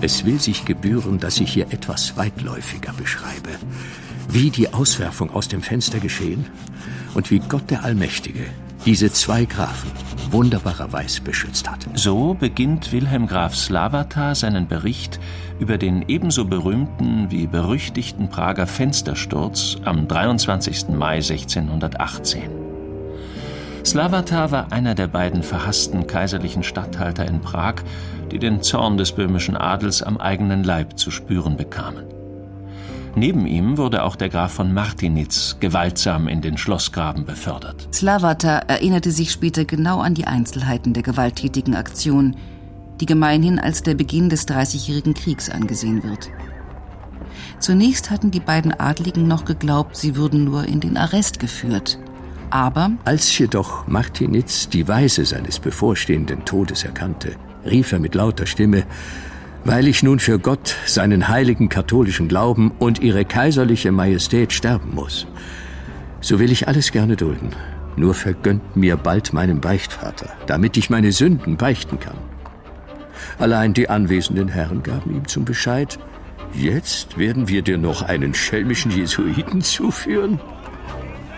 [0.00, 3.50] Es will sich gebühren, dass ich hier etwas weitläufiger beschreibe,
[4.28, 6.46] wie die Auswerfung aus dem Fenster geschehen
[7.14, 8.46] und wie Gott der Allmächtige
[8.86, 9.90] diese zwei Grafen
[10.30, 11.80] wunderbarerweise beschützt hat.
[11.94, 15.18] So beginnt Wilhelm Graf Slavata seinen Bericht
[15.58, 20.90] über den ebenso berühmten wie berüchtigten Prager Fenstersturz am 23.
[20.90, 22.67] Mai 1618.
[23.88, 27.76] Slavata war einer der beiden verhassten kaiserlichen Statthalter in Prag,
[28.30, 32.04] die den Zorn des böhmischen Adels am eigenen Leib zu spüren bekamen.
[33.16, 37.88] Neben ihm wurde auch der Graf von Martinitz gewaltsam in den Schlossgraben befördert.
[37.90, 42.36] Slavata erinnerte sich später genau an die Einzelheiten der gewalttätigen Aktion,
[43.00, 46.28] die gemeinhin als der Beginn des Dreißigjährigen Kriegs angesehen wird.
[47.58, 51.98] Zunächst hatten die beiden Adligen noch geglaubt, sie würden nur in den Arrest geführt.
[52.50, 58.84] Aber als jedoch Martinitz die Weise seines bevorstehenden Todes erkannte, rief er mit lauter Stimme
[59.64, 65.26] Weil ich nun für Gott, seinen heiligen katholischen Glauben und ihre kaiserliche Majestät sterben muss,
[66.20, 67.50] so will ich alles gerne dulden.
[67.96, 72.16] Nur vergönnt mir bald meinen Beichtvater, damit ich meine Sünden beichten kann.
[73.38, 75.98] Allein die anwesenden Herren gaben ihm zum Bescheid,
[76.54, 80.40] jetzt werden wir dir noch einen schelmischen Jesuiten zuführen?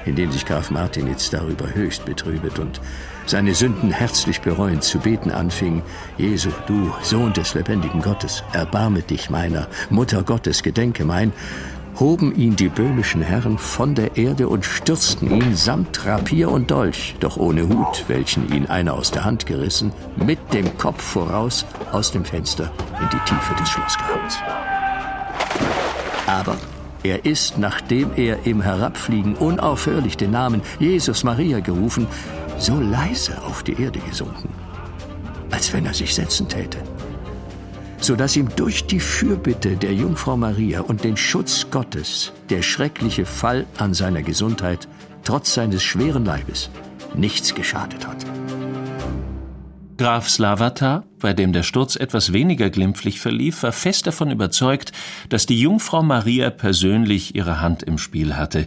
[0.04, 2.80] Indem sich Graf Martinitz darüber höchst betrübet und
[3.26, 5.82] seine Sünden herzlich bereuend zu beten anfing,
[6.16, 11.32] Jesu, du Sohn des lebendigen Gottes, erbarme dich meiner, Mutter Gottes, gedenke mein,
[11.98, 17.14] hoben ihn die böhmischen Herren von der Erde und stürzten ihn samt Rapier und Dolch,
[17.20, 22.10] doch ohne Hut, welchen ihn einer aus der Hand gerissen, mit dem Kopf voraus aus
[22.10, 24.38] dem Fenster in die Tiefe des Schlossgrabens.
[26.26, 26.56] Aber
[27.02, 32.06] er ist, nachdem er im Herabfliegen unaufhörlich den Namen Jesus Maria gerufen,
[32.58, 34.50] so leise auf die Erde gesunken,
[35.50, 36.78] als wenn er sich setzen täte,
[37.98, 43.26] so dass ihm durch die Fürbitte der Jungfrau Maria und den Schutz Gottes der schreckliche
[43.26, 44.88] Fall an seiner Gesundheit
[45.24, 46.70] trotz seines schweren Leibes
[47.14, 48.24] nichts geschadet hat.
[50.00, 54.92] Graf Slavata, bei dem der Sturz etwas weniger glimpflich verlief, war fest davon überzeugt,
[55.28, 58.64] dass die Jungfrau Maria persönlich ihre Hand im Spiel hatte.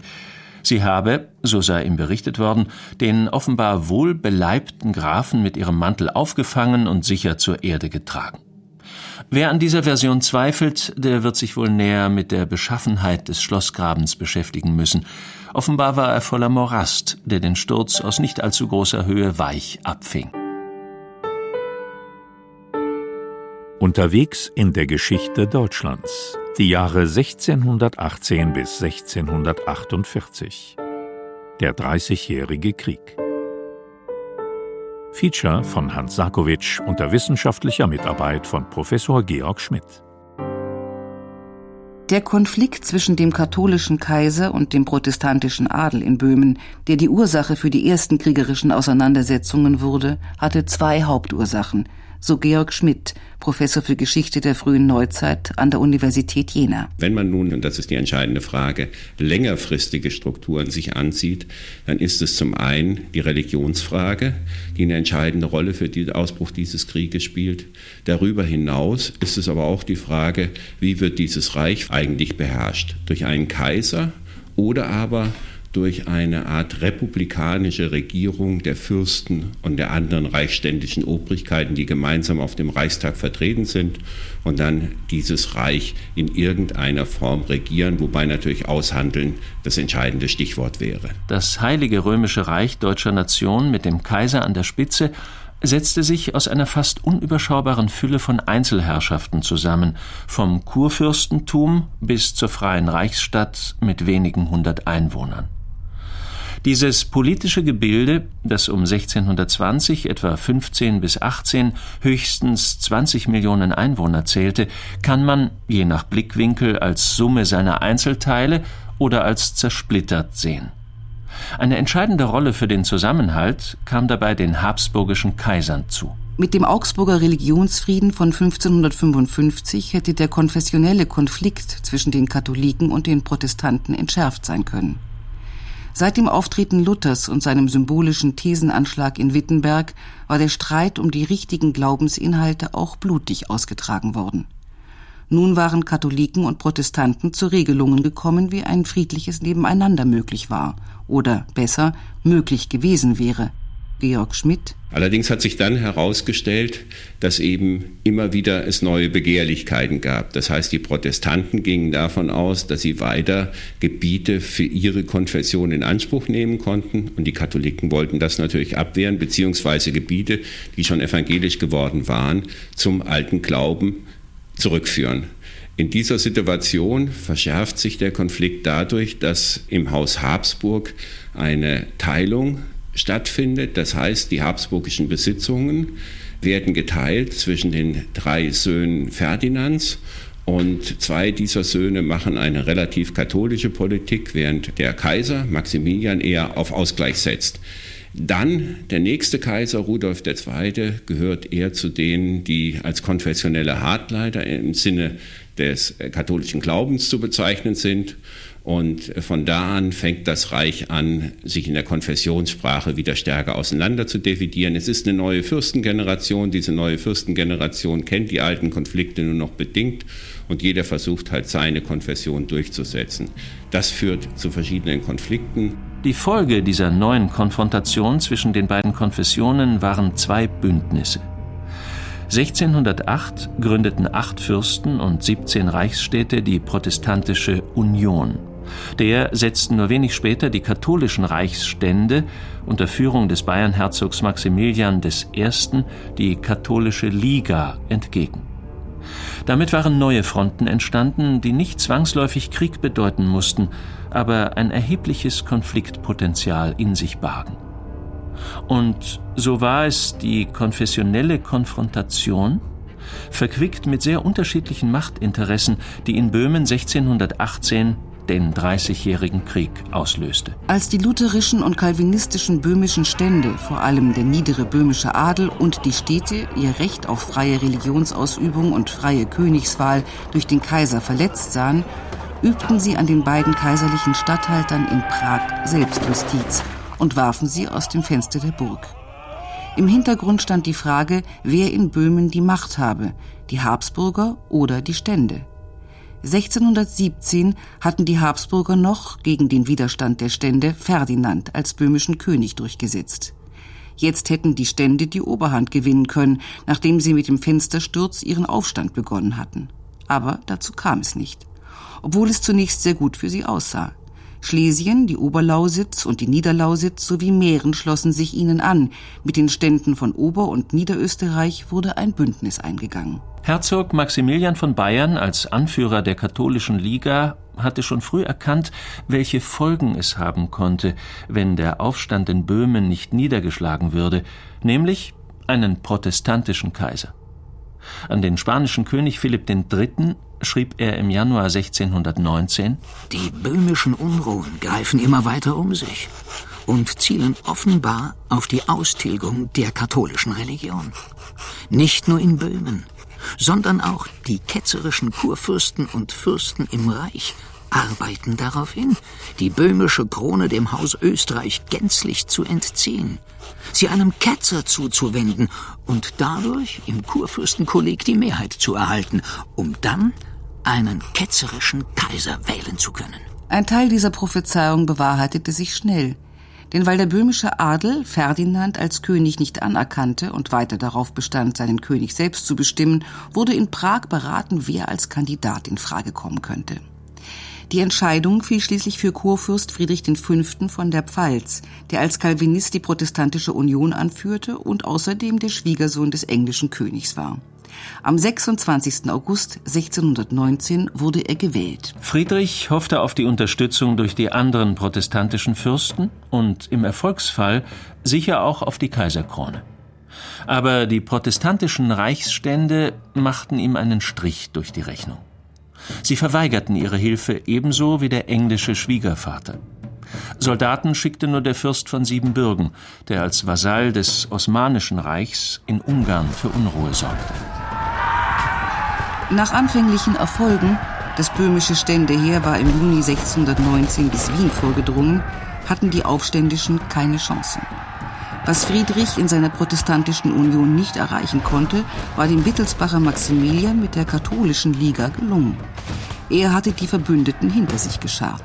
[0.62, 2.68] Sie habe, so sei ihm berichtet worden,
[3.02, 8.38] den offenbar wohlbeleibten Grafen mit ihrem Mantel aufgefangen und sicher zur Erde getragen.
[9.32, 14.18] Wer an dieser Version zweifelt, der wird sich wohl näher mit der Beschaffenheit des Schlossgrabens
[14.18, 15.08] beschäftigen müssen.
[15.56, 20.30] Offenbar war er voller Morast, der den Sturz aus nicht allzu großer Höhe weich abfing.
[23.84, 26.38] Unterwegs in der Geschichte Deutschlands.
[26.58, 30.78] Die Jahre 1618 bis 1648.
[31.60, 33.18] Der Dreißigjährige Krieg.
[35.12, 40.02] Feature von Hans Sarkowitsch unter wissenschaftlicher Mitarbeit von Professor Georg Schmidt.
[42.10, 46.58] Der Konflikt zwischen dem katholischen Kaiser und dem protestantischen Adel in Böhmen,
[46.88, 51.90] der die Ursache für die ersten kriegerischen Auseinandersetzungen wurde, hatte zwei Hauptursachen–
[52.24, 56.88] so Georg Schmidt, Professor für Geschichte der frühen Neuzeit an der Universität Jena.
[56.98, 58.88] Wenn man nun, und das ist die entscheidende Frage,
[59.20, 61.48] längerfristige Strukturen sich ansieht,
[61.86, 64.36] dann ist es zum einen die Religionsfrage,
[64.78, 67.66] die eine entscheidende Rolle für den Ausbruch dieses Krieges spielt.
[68.06, 72.96] Darüber hinaus ist es aber auch die Frage, wie wird dieses Reich eigentlich beherrscht?
[73.06, 74.14] Durch einen Kaiser
[74.56, 75.28] oder aber
[75.74, 82.56] durch eine Art republikanische Regierung der Fürsten und der anderen reichsständischen Obrigkeiten, die gemeinsam auf
[82.56, 83.98] dem Reichstag vertreten sind
[84.44, 91.10] und dann dieses Reich in irgendeiner Form regieren, wobei natürlich Aushandeln das entscheidende Stichwort wäre.
[91.28, 95.12] Das Heilige Römische Reich deutscher Nation mit dem Kaiser an der Spitze
[95.64, 99.98] setzte sich aus einer fast unüberschaubaren Fülle von Einzelherrschaften zusammen,
[100.28, 105.48] vom Kurfürstentum bis zur freien Reichsstadt mit wenigen hundert Einwohnern.
[106.66, 114.70] Dieses politische Gebilde, das um 1620 etwa 15 bis 18 höchstens 20 Millionen Einwohner zählte,
[115.02, 118.64] kann man, je nach Blickwinkel, als Summe seiner Einzelteile
[118.98, 120.72] oder als zersplittert sehen.
[121.58, 126.16] Eine entscheidende Rolle für den Zusammenhalt kam dabei den habsburgischen Kaisern zu.
[126.38, 133.24] Mit dem Augsburger Religionsfrieden von 1555 hätte der konfessionelle Konflikt zwischen den Katholiken und den
[133.24, 134.98] Protestanten entschärft sein können.
[135.96, 139.94] Seit dem Auftreten Luthers und seinem symbolischen Thesenanschlag in Wittenberg
[140.28, 144.48] war der Streit um die richtigen Glaubensinhalte auch blutig ausgetragen worden.
[145.30, 150.76] Nun waren Katholiken und Protestanten zu Regelungen gekommen, wie ein friedliches Nebeneinander möglich war
[151.08, 151.94] oder besser
[152.24, 153.52] möglich gewesen wäre.
[154.04, 154.76] Georg Schmidt.
[154.92, 156.82] Allerdings hat sich dann herausgestellt,
[157.22, 160.34] dass eben immer wieder es neue Begehrlichkeiten gab.
[160.34, 165.84] Das heißt, die Protestanten gingen davon aus, dass sie weiter Gebiete für ihre Konfession in
[165.84, 170.42] Anspruch nehmen konnten und die Katholiken wollten das natürlich abwehren, beziehungsweise Gebiete,
[170.76, 172.44] die schon evangelisch geworden waren,
[172.76, 174.06] zum alten Glauben
[174.58, 175.28] zurückführen.
[175.78, 180.94] In dieser Situation verschärft sich der Konflikt dadurch, dass im Haus Habsburg
[181.34, 182.60] eine Teilung
[182.94, 183.78] stattfindet.
[183.78, 185.98] Das heißt, die habsburgischen Besitzungen
[186.42, 190.00] werden geteilt zwischen den drei Söhnen Ferdinands
[190.46, 196.72] und zwei dieser Söhne machen eine relativ katholische Politik, während der Kaiser Maximilian eher auf
[196.74, 197.60] Ausgleich setzt.
[198.14, 204.74] Dann der nächste Kaiser, Rudolf II., gehört eher zu denen, die als konfessionelle Hartleiter im
[204.74, 205.16] Sinne
[205.58, 208.18] des katholischen Glaubens zu bezeichnen sind.
[208.64, 214.08] Und von da an fängt das Reich an, sich in der Konfessionssprache wieder stärker auseinander
[214.08, 214.78] zu dividieren.
[214.78, 216.50] Es ist eine neue Fürstengeneration.
[216.50, 220.06] Diese neue Fürstengeneration kennt die alten Konflikte nur noch bedingt
[220.48, 223.30] und jeder versucht halt seine Konfession durchzusetzen.
[223.70, 225.74] Das führt zu verschiedenen Konflikten.
[226.06, 231.20] Die Folge dieser neuen Konfrontation zwischen den beiden Konfessionen waren zwei Bündnisse.
[232.26, 238.53] 1608 gründeten acht Fürsten und 17 Reichsstädte die protestantische Union.
[239.00, 242.24] Der setzten nur wenig später die katholischen Reichsstände
[242.66, 245.02] unter Führung des Bayernherzogs Maximilian
[245.36, 245.50] I.
[246.18, 248.42] die katholische Liga entgegen.
[249.46, 253.70] Damit waren neue Fronten entstanden, die nicht zwangsläufig Krieg bedeuten mussten,
[254.10, 257.58] aber ein erhebliches Konfliktpotenzial in sich bargen.
[258.68, 262.62] Und so war es die konfessionelle Konfrontation,
[263.32, 265.78] verquickt mit sehr unterschiedlichen Machtinteressen,
[266.08, 267.98] die in Böhmen 1618
[268.30, 270.56] den Dreißigjährigen Krieg auslöste.
[270.68, 275.94] Als die lutherischen und calvinistischen böhmischen Stände, vor allem der niedere böhmische Adel und die
[275.94, 281.84] Städte, ihr Recht auf freie Religionsausübung und freie Königswahl durch den Kaiser verletzt sahen,
[282.42, 286.64] übten sie an den beiden kaiserlichen Statthaltern in Prag Selbstjustiz
[287.00, 288.88] und warfen sie aus dem Fenster der Burg.
[289.76, 293.14] Im Hintergrund stand die Frage, wer in Böhmen die Macht habe,
[293.50, 295.46] die Habsburger oder die Stände.
[296.24, 303.34] 1617 hatten die Habsburger noch gegen den Widerstand der Stände Ferdinand als böhmischen König durchgesetzt.
[303.98, 308.94] Jetzt hätten die Stände die Oberhand gewinnen können, nachdem sie mit dem Fenstersturz ihren Aufstand
[308.94, 309.68] begonnen hatten.
[310.08, 311.46] Aber dazu kam es nicht,
[312.02, 313.92] obwohl es zunächst sehr gut für sie aussah.
[314.40, 318.92] Schlesien, die Oberlausitz und die Niederlausitz sowie Mähren schlossen sich ihnen an.
[319.26, 323.22] Mit den Ständen von Ober- und Niederösterreich wurde ein Bündnis eingegangen.
[323.46, 328.72] Herzog Maximilian von Bayern als Anführer der katholischen Liga hatte schon früh erkannt,
[329.10, 330.96] welche Folgen es haben konnte,
[331.28, 334.24] wenn der Aufstand in Böhmen nicht niedergeschlagen würde,
[334.62, 335.14] nämlich
[335.46, 337.14] einen protestantischen Kaiser.
[338.08, 342.78] An den spanischen König Philipp III schrieb er im Januar 1619
[343.12, 346.08] Die böhmischen Unruhen greifen immer weiter um sich
[346.66, 350.94] und zielen offenbar auf die Austilgung der katholischen Religion.
[351.70, 352.86] Nicht nur in Böhmen,
[353.38, 357.36] sondern auch die ketzerischen Kurfürsten und Fürsten im Reich
[357.74, 358.96] arbeiten darauf hin,
[359.40, 363.18] die böhmische Krone dem Haus Österreich gänzlich zu entziehen,
[363.72, 365.50] sie einem Ketzer zuzuwenden
[365.86, 369.22] und dadurch im Kurfürstenkolleg die Mehrheit zu erhalten,
[369.56, 370.14] um dann
[370.64, 373.20] einen ketzerischen Kaiser wählen zu können.
[373.50, 376.16] Ein Teil dieser Prophezeiung bewahrheitete sich schnell.
[376.74, 381.82] Denn weil der böhmische Adel Ferdinand als König nicht anerkannte und weiter darauf bestand, seinen
[381.82, 386.82] König selbst zu bestimmen, wurde in Prag beraten, wer als Kandidat in Frage kommen könnte.
[387.72, 390.68] Die Entscheidung fiel schließlich für Kurfürst Friedrich V.
[390.68, 391.62] von der Pfalz,
[391.92, 397.40] der als Calvinist die protestantische Union anführte und außerdem der Schwiegersohn des englischen Königs war.
[398.02, 399.10] Am 26.
[399.10, 401.94] August 1619 wurde er gewählt.
[402.00, 407.64] Friedrich hoffte auf die Unterstützung durch die anderen protestantischen Fürsten und im Erfolgsfall
[408.04, 409.64] sicher auch auf die Kaiserkrone.
[410.46, 415.18] Aber die protestantischen Reichsstände machten ihm einen Strich durch die Rechnung.
[416.02, 419.60] Sie verweigerten ihre Hilfe ebenso wie der englische Schwiegervater.
[420.40, 422.72] Soldaten schickte nur der Fürst von Siebenbürgen,
[423.08, 427.34] der als Vasall des Osmanischen Reichs in Ungarn für Unruhe sorgte.
[429.30, 430.78] Nach anfänglichen Erfolgen,
[431.18, 435.24] das böhmische Ständeheer war im Juni 1619 bis Wien vorgedrungen,
[435.68, 437.60] hatten die Aufständischen keine Chance.
[438.46, 441.86] Was Friedrich in seiner protestantischen Union nicht erreichen konnte,
[442.18, 445.58] war dem Wittelsbacher Maximilian mit der katholischen Liga gelungen.
[446.30, 448.44] Er hatte die Verbündeten hinter sich geschart.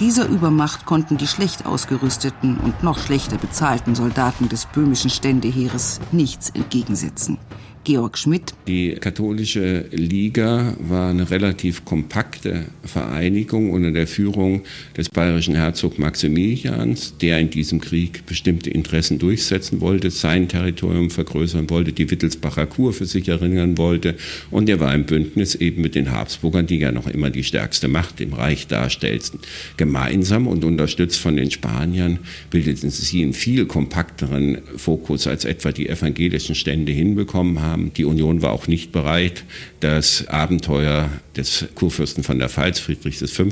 [0.00, 6.50] Dieser Übermacht konnten die schlecht ausgerüsteten und noch schlechter bezahlten Soldaten des böhmischen Ständeheeres nichts
[6.50, 7.38] entgegensetzen.
[7.84, 8.54] Georg Schmidt.
[8.66, 14.62] Die katholische Liga war eine relativ kompakte Vereinigung unter der Führung
[14.96, 21.68] des bayerischen Herzog Maximilians, der in diesem Krieg bestimmte Interessen durchsetzen wollte, sein Territorium vergrößern
[21.68, 24.14] wollte, die Wittelsbacher Kur für sich erinnern wollte.
[24.50, 27.88] Und er war im Bündnis eben mit den Habsburgern, die ja noch immer die stärkste
[27.88, 29.40] Macht im Reich darstellten.
[29.76, 35.90] Gemeinsam und unterstützt von den Spaniern bildeten sie einen viel kompakteren Fokus, als etwa die
[35.90, 37.92] evangelischen Stände hinbekommen haben haben.
[37.92, 39.44] Die Union war auch nicht bereit,
[39.80, 43.44] das Abenteuer des Kurfürsten von der Pfalz, Friedrich V.,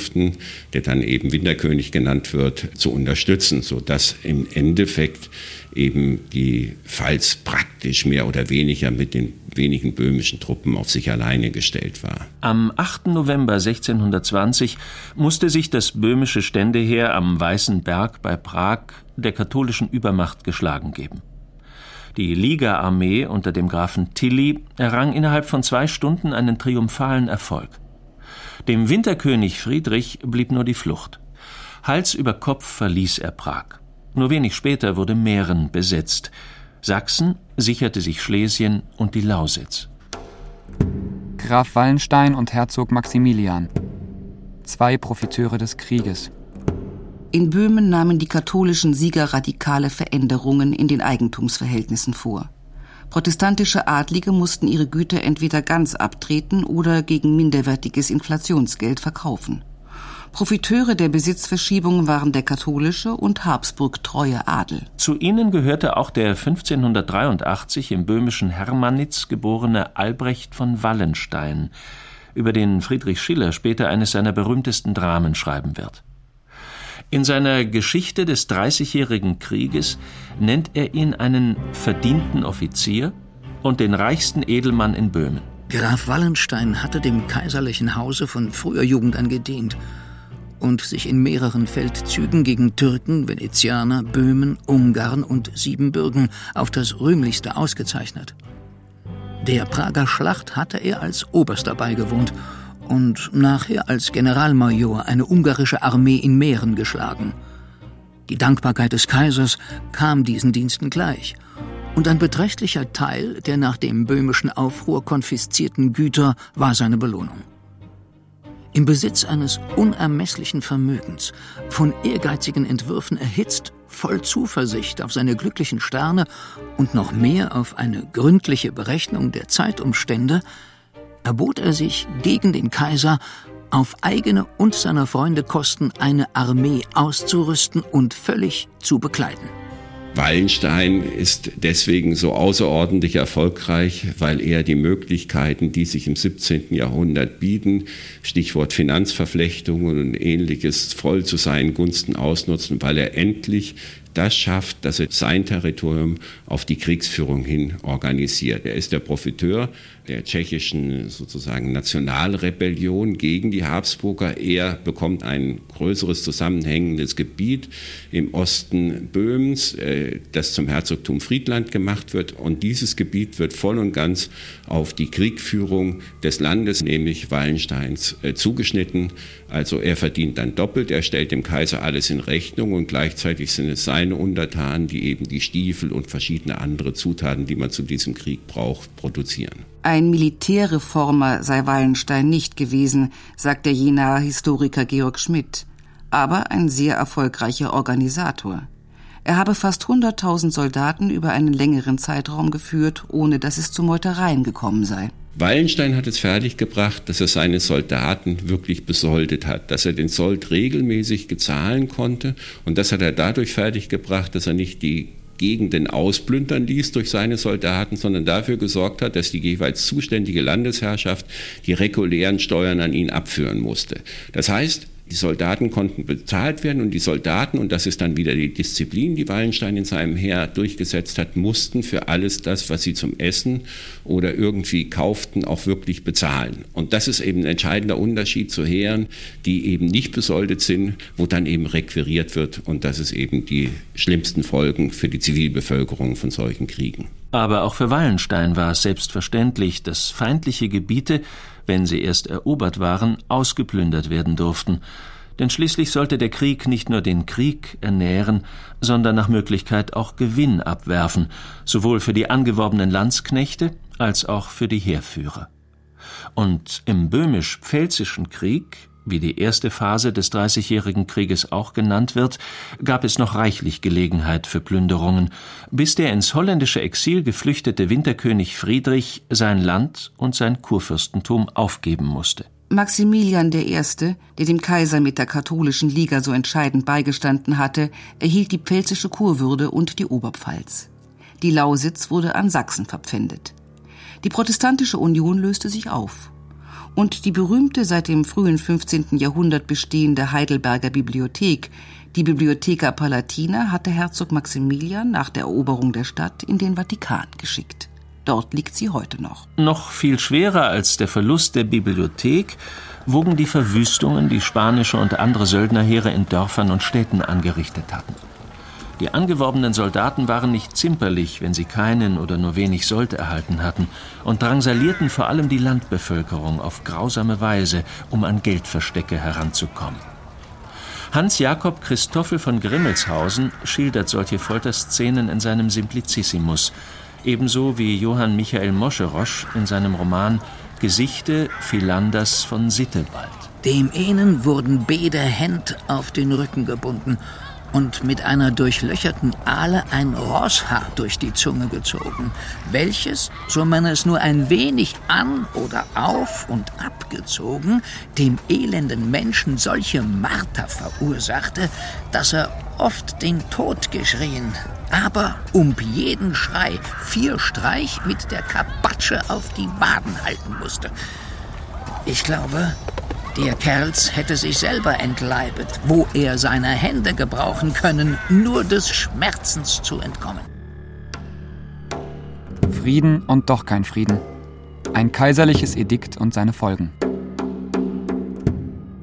[0.73, 5.29] der dann eben Winterkönig genannt wird, zu unterstützen, sodass im Endeffekt
[5.75, 11.51] eben die Pfalz praktisch mehr oder weniger mit den wenigen böhmischen Truppen auf sich alleine
[11.51, 12.27] gestellt war.
[12.41, 13.09] Am 8.
[13.09, 14.79] November 1620
[15.15, 18.81] musste sich das böhmische Ständeheer am Weißen Berg bei Prag
[19.17, 21.21] der katholischen Übermacht geschlagen geben.
[22.17, 27.71] Die Liga-Armee unter dem Grafen Tilly errang innerhalb von zwei Stunden einen triumphalen Erfolg.
[28.69, 31.21] Dem Winterkönig Friedrich blieb nur die Flucht.
[31.83, 33.65] Hals über Kopf verließ er Prag.
[34.15, 36.31] Nur wenig später wurde Mähren besetzt.
[36.83, 39.89] Sachsen sicherte sich Schlesien und die Lausitz.
[41.39, 43.69] Graf Wallenstein und Herzog Maximilian.
[44.65, 46.31] Zwei Profiteure des Krieges.
[47.33, 52.51] In Böhmen nahmen die katholischen Sieger radikale Veränderungen in den Eigentumsverhältnissen vor.
[53.09, 59.65] Protestantische Adlige mussten ihre Güter entweder ganz abtreten oder gegen minderwertiges Inflationsgeld verkaufen.
[60.33, 64.83] Profiteure der Besitzverschiebung waren der katholische und Habsburg-treue Adel.
[64.99, 71.71] Zu ihnen gehörte auch der 1583 im böhmischen Hermannitz geborene Albrecht von Wallenstein,
[72.35, 76.03] über den Friedrich Schiller später eines seiner berühmtesten Dramen schreiben wird.
[77.13, 79.99] In seiner Geschichte des Dreißigjährigen Krieges
[80.41, 83.13] nennt er ihn einen verdienten Offizier
[83.63, 85.43] und den reichsten Edelmann in Böhmen.
[85.69, 89.77] Graf Wallenstein hatte dem kaiserlichen Hause von früher Jugend an gedient
[90.59, 97.59] und sich in mehreren Feldzügen gegen Türken, Venezianer, Böhmen, Ungarn und Siebenbürgen auf das rühmlichste
[97.59, 98.35] ausgezeichnet.
[99.47, 102.33] Der Prager Schlacht hatte er als Oberster beigewohnt
[102.93, 107.33] und nachher als Generalmajor eine ungarische Armee in Mähren geschlagen.
[108.29, 109.57] Die Dankbarkeit des Kaisers
[109.93, 111.35] kam diesen Diensten gleich,
[111.95, 117.39] und ein beträchtlicher Teil der nach dem böhmischen Aufruhr konfiszierten Güter war seine Belohnung.
[118.75, 121.33] Im Besitz eines unermesslichen Vermögens,
[121.71, 126.27] von ehrgeizigen Entwürfen erhitzt, voll Zuversicht auf seine glücklichen Sterne
[126.77, 130.43] und noch mehr auf eine gründliche Berechnung der Zeitumstände,
[131.25, 133.19] erbot er sich gegen den Kaiser
[133.71, 139.49] auf eigene und seiner Freunde Kosten eine Armee auszurüsten und völlig zu bekleiden.
[140.15, 146.75] Wallenstein ist deswegen so außerordentlich erfolgreich, weil er die Möglichkeiten, die sich im 17.
[146.75, 147.85] Jahrhundert bieten,
[148.23, 153.77] Stichwort Finanzverflechtungen und ähnliches, voll zu seinen Gunsten ausnutzt, weil er endlich
[154.15, 156.17] das schafft, dass er sein Territorium
[156.47, 158.67] auf die Kriegsführung hin organisiert.
[158.67, 159.69] Er ist der Profiteur
[160.09, 164.37] der tschechischen sozusagen Nationalrebellion gegen die Habsburger.
[164.37, 167.69] Er bekommt ein größeres zusammenhängendes Gebiet
[168.11, 172.33] im Osten Böhmens, äh, das zum Herzogtum Friedland gemacht wird.
[172.33, 174.31] Und dieses Gebiet wird voll und ganz
[174.67, 179.13] auf die Kriegführung des Landes, nämlich Wallensteins, äh, zugeschnitten.
[179.49, 183.69] Also er verdient dann doppelt, er stellt dem Kaiser alles in Rechnung und gleichzeitig sind
[183.69, 188.15] es seine Untertanen, die eben die Stiefel und verschiedene andere Zutaten, die man zu diesem
[188.15, 189.61] Krieg braucht, produzieren.
[189.83, 195.67] Ein Militärreformer sei Wallenstein nicht gewesen, sagt der Jenaer Historiker Georg Schmidt,
[196.11, 198.67] aber ein sehr erfolgreicher Organisator.
[199.25, 204.43] Er habe fast 100.000 Soldaten über einen längeren Zeitraum geführt, ohne dass es zu Meutereien
[204.43, 205.11] gekommen sei.
[205.35, 210.51] Wallenstein hat es fertiggebracht, dass er seine Soldaten wirklich besoldet hat, dass er den Sold
[210.51, 212.35] regelmäßig gezahlen konnte
[212.65, 215.09] und das hat er dadurch fertiggebracht, dass er nicht die
[215.39, 221.27] Gegenden ausplündern ließ durch seine Soldaten, sondern dafür gesorgt hat, dass die jeweils zuständige Landesherrschaft
[221.67, 223.97] die regulären Steuern an ihn abführen musste.
[224.31, 228.35] Das heißt, die Soldaten konnten bezahlt werden und die Soldaten, und das ist dann wieder
[228.35, 232.95] die Disziplin, die Wallenstein in seinem Heer durchgesetzt hat, mussten für alles das, was sie
[232.95, 233.61] zum Essen
[234.05, 236.65] oder irgendwie kauften, auch wirklich bezahlen.
[236.73, 239.07] Und das ist eben ein entscheidender Unterschied zu Heeren,
[239.45, 242.63] die eben nicht besoldet sind, wo dann eben requiriert wird.
[242.65, 247.09] Und das ist eben die schlimmsten Folgen für die Zivilbevölkerung von solchen Kriegen.
[247.33, 251.21] Aber auch für Wallenstein war es selbstverständlich, dass feindliche Gebiete
[251.67, 254.81] wenn sie erst erobert waren, ausgeplündert werden durften.
[255.39, 258.45] Denn schließlich sollte der Krieg nicht nur den Krieg ernähren,
[258.81, 261.29] sondern nach Möglichkeit auch Gewinn abwerfen,
[261.65, 265.49] sowohl für die angeworbenen Landsknechte als auch für die Heerführer.
[266.35, 272.39] Und im böhmisch-pfälzischen Krieg, wie die erste Phase des Dreißigjährigen Krieges auch genannt wird,
[272.85, 275.31] gab es noch reichlich Gelegenheit für Plünderungen,
[275.71, 282.47] bis der ins holländische Exil geflüchtete Winterkönig Friedrich sein Land und sein Kurfürstentum aufgeben musste.
[282.73, 283.83] Maximilian I.,
[284.39, 289.71] der dem Kaiser mit der katholischen Liga so entscheidend beigestanden hatte, erhielt die pfälzische Kurwürde
[289.71, 290.89] und die Oberpfalz.
[291.43, 293.53] Die Lausitz wurde an Sachsen verpfändet.
[294.25, 296.32] Die protestantische Union löste sich auf.
[296.95, 299.07] Und die berühmte seit dem frühen 15.
[299.13, 301.71] Jahrhundert bestehende Heidelberger Bibliothek,
[302.17, 307.89] die Bibliotheca Palatina, hatte Herzog Maximilian nach der Eroberung der Stadt in den Vatikan geschickt.
[308.27, 309.49] Dort liegt sie heute noch.
[309.57, 312.57] Noch viel schwerer als der Verlust der Bibliothek
[313.07, 318.15] wogen die Verwüstungen, die spanische und andere Söldnerheere in Dörfern und Städten angerichtet hatten.
[319.03, 323.89] Die angeworbenen Soldaten waren nicht zimperlich, wenn sie keinen oder nur wenig Sold erhalten hatten,
[324.23, 329.99] und drangsalierten vor allem die Landbevölkerung auf grausame Weise, um an Geldverstecke heranzukommen.
[331.11, 336.73] Hans Jakob Christoffel von Grimmelshausen schildert solche Folterszenen in seinem Simplicissimus,
[337.25, 340.41] ebenso wie Johann Michael Moscherosch in seinem Roman
[340.79, 343.31] Gesichte Philanders von Sittewald.
[343.65, 347.19] Dem einen wurden beide Hände auf den Rücken gebunden
[347.73, 352.31] und mit einer durchlöcherten Ahle ein Rosshaar durch die Zunge gezogen,
[352.71, 357.83] welches, so man es nur ein wenig an oder auf und abgezogen,
[358.19, 361.69] dem elenden Menschen solche Marter verursachte,
[362.11, 364.53] dass er oft den Tod geschrien,
[364.91, 370.91] aber um jeden Schrei vier Streich mit der Kapatsche auf die Waden halten musste.
[372.05, 372.75] Ich glaube,
[373.37, 379.81] der Kerls hätte sich selber entleibet, wo er seine Hände gebrauchen können, nur des Schmerzens
[379.83, 380.43] zu entkommen.
[382.71, 384.19] Frieden und doch kein Frieden.
[384.93, 386.93] Ein kaiserliches Edikt und seine Folgen.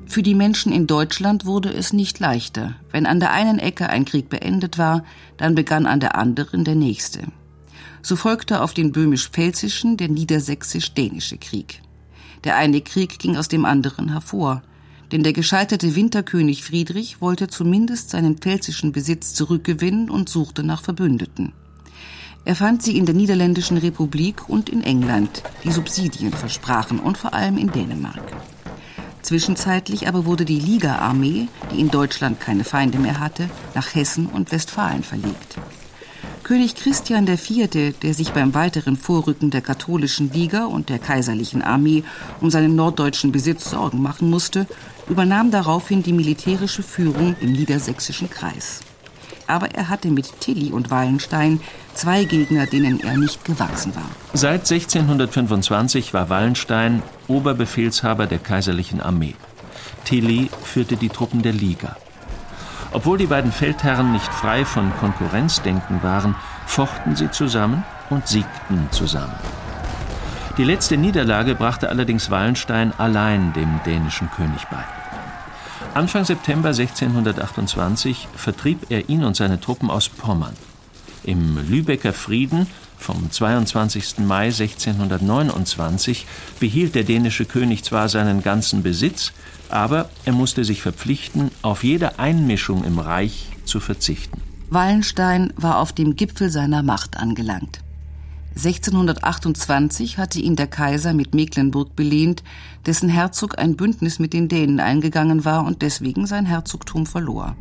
[0.05, 2.75] Für die Menschen in Deutschland wurde es nicht leichter.
[2.91, 5.03] Wenn an der einen Ecke ein Krieg beendet war,
[5.37, 7.21] dann begann an der anderen der nächste.
[8.01, 11.81] So folgte auf den böhmisch-pfälzischen der niedersächsisch-dänische Krieg.
[12.43, 14.61] Der eine Krieg ging aus dem anderen hervor,
[15.11, 21.53] denn der gescheiterte Winterkönig Friedrich wollte zumindest seinen pfälzischen Besitz zurückgewinnen und suchte nach Verbündeten.
[22.45, 27.33] Er fand sie in der Niederländischen Republik und in England, die Subsidien versprachen und vor
[27.33, 28.21] allem in Dänemark.
[29.21, 34.51] Zwischenzeitlich aber wurde die Liga-Armee, die in Deutschland keine Feinde mehr hatte, nach Hessen und
[34.51, 35.57] Westfalen verlegt.
[36.49, 42.03] König Christian IV., der sich beim weiteren Vorrücken der katholischen Liga und der kaiserlichen Armee
[42.41, 44.65] um seinen norddeutschen Besitz Sorgen machen musste,
[45.07, 48.79] übernahm daraufhin die militärische Führung im niedersächsischen Kreis.
[49.45, 51.61] Aber er hatte mit Tilly und Wallenstein
[51.93, 54.09] zwei Gegner, denen er nicht gewachsen war.
[54.33, 59.35] Seit 1625 war Wallenstein Oberbefehlshaber der kaiserlichen Armee.
[60.03, 61.95] Tilly führte die Truppen der Liga.
[62.91, 69.35] Obwohl die beiden Feldherren nicht frei von Konkurrenzdenken waren, fochten sie zusammen und siegten zusammen.
[70.57, 74.83] Die letzte Niederlage brachte allerdings Wallenstein allein dem dänischen König bei.
[75.93, 80.55] Anfang September 1628 vertrieb er ihn und seine Truppen aus Pommern.
[81.23, 82.67] Im Lübecker Frieden
[82.99, 84.19] vom 22.
[84.19, 86.27] Mai 1629
[86.59, 89.31] behielt der dänische König zwar seinen ganzen Besitz,
[89.69, 94.41] aber er musste sich verpflichten, auf jede Einmischung im Reich zu verzichten.
[94.69, 97.79] Wallenstein war auf dem Gipfel seiner Macht angelangt.
[98.55, 102.43] 1628 hatte ihn der Kaiser mit Mecklenburg belehnt,
[102.85, 107.55] dessen Herzog ein Bündnis mit den Dänen eingegangen war und deswegen sein Herzogtum verlor.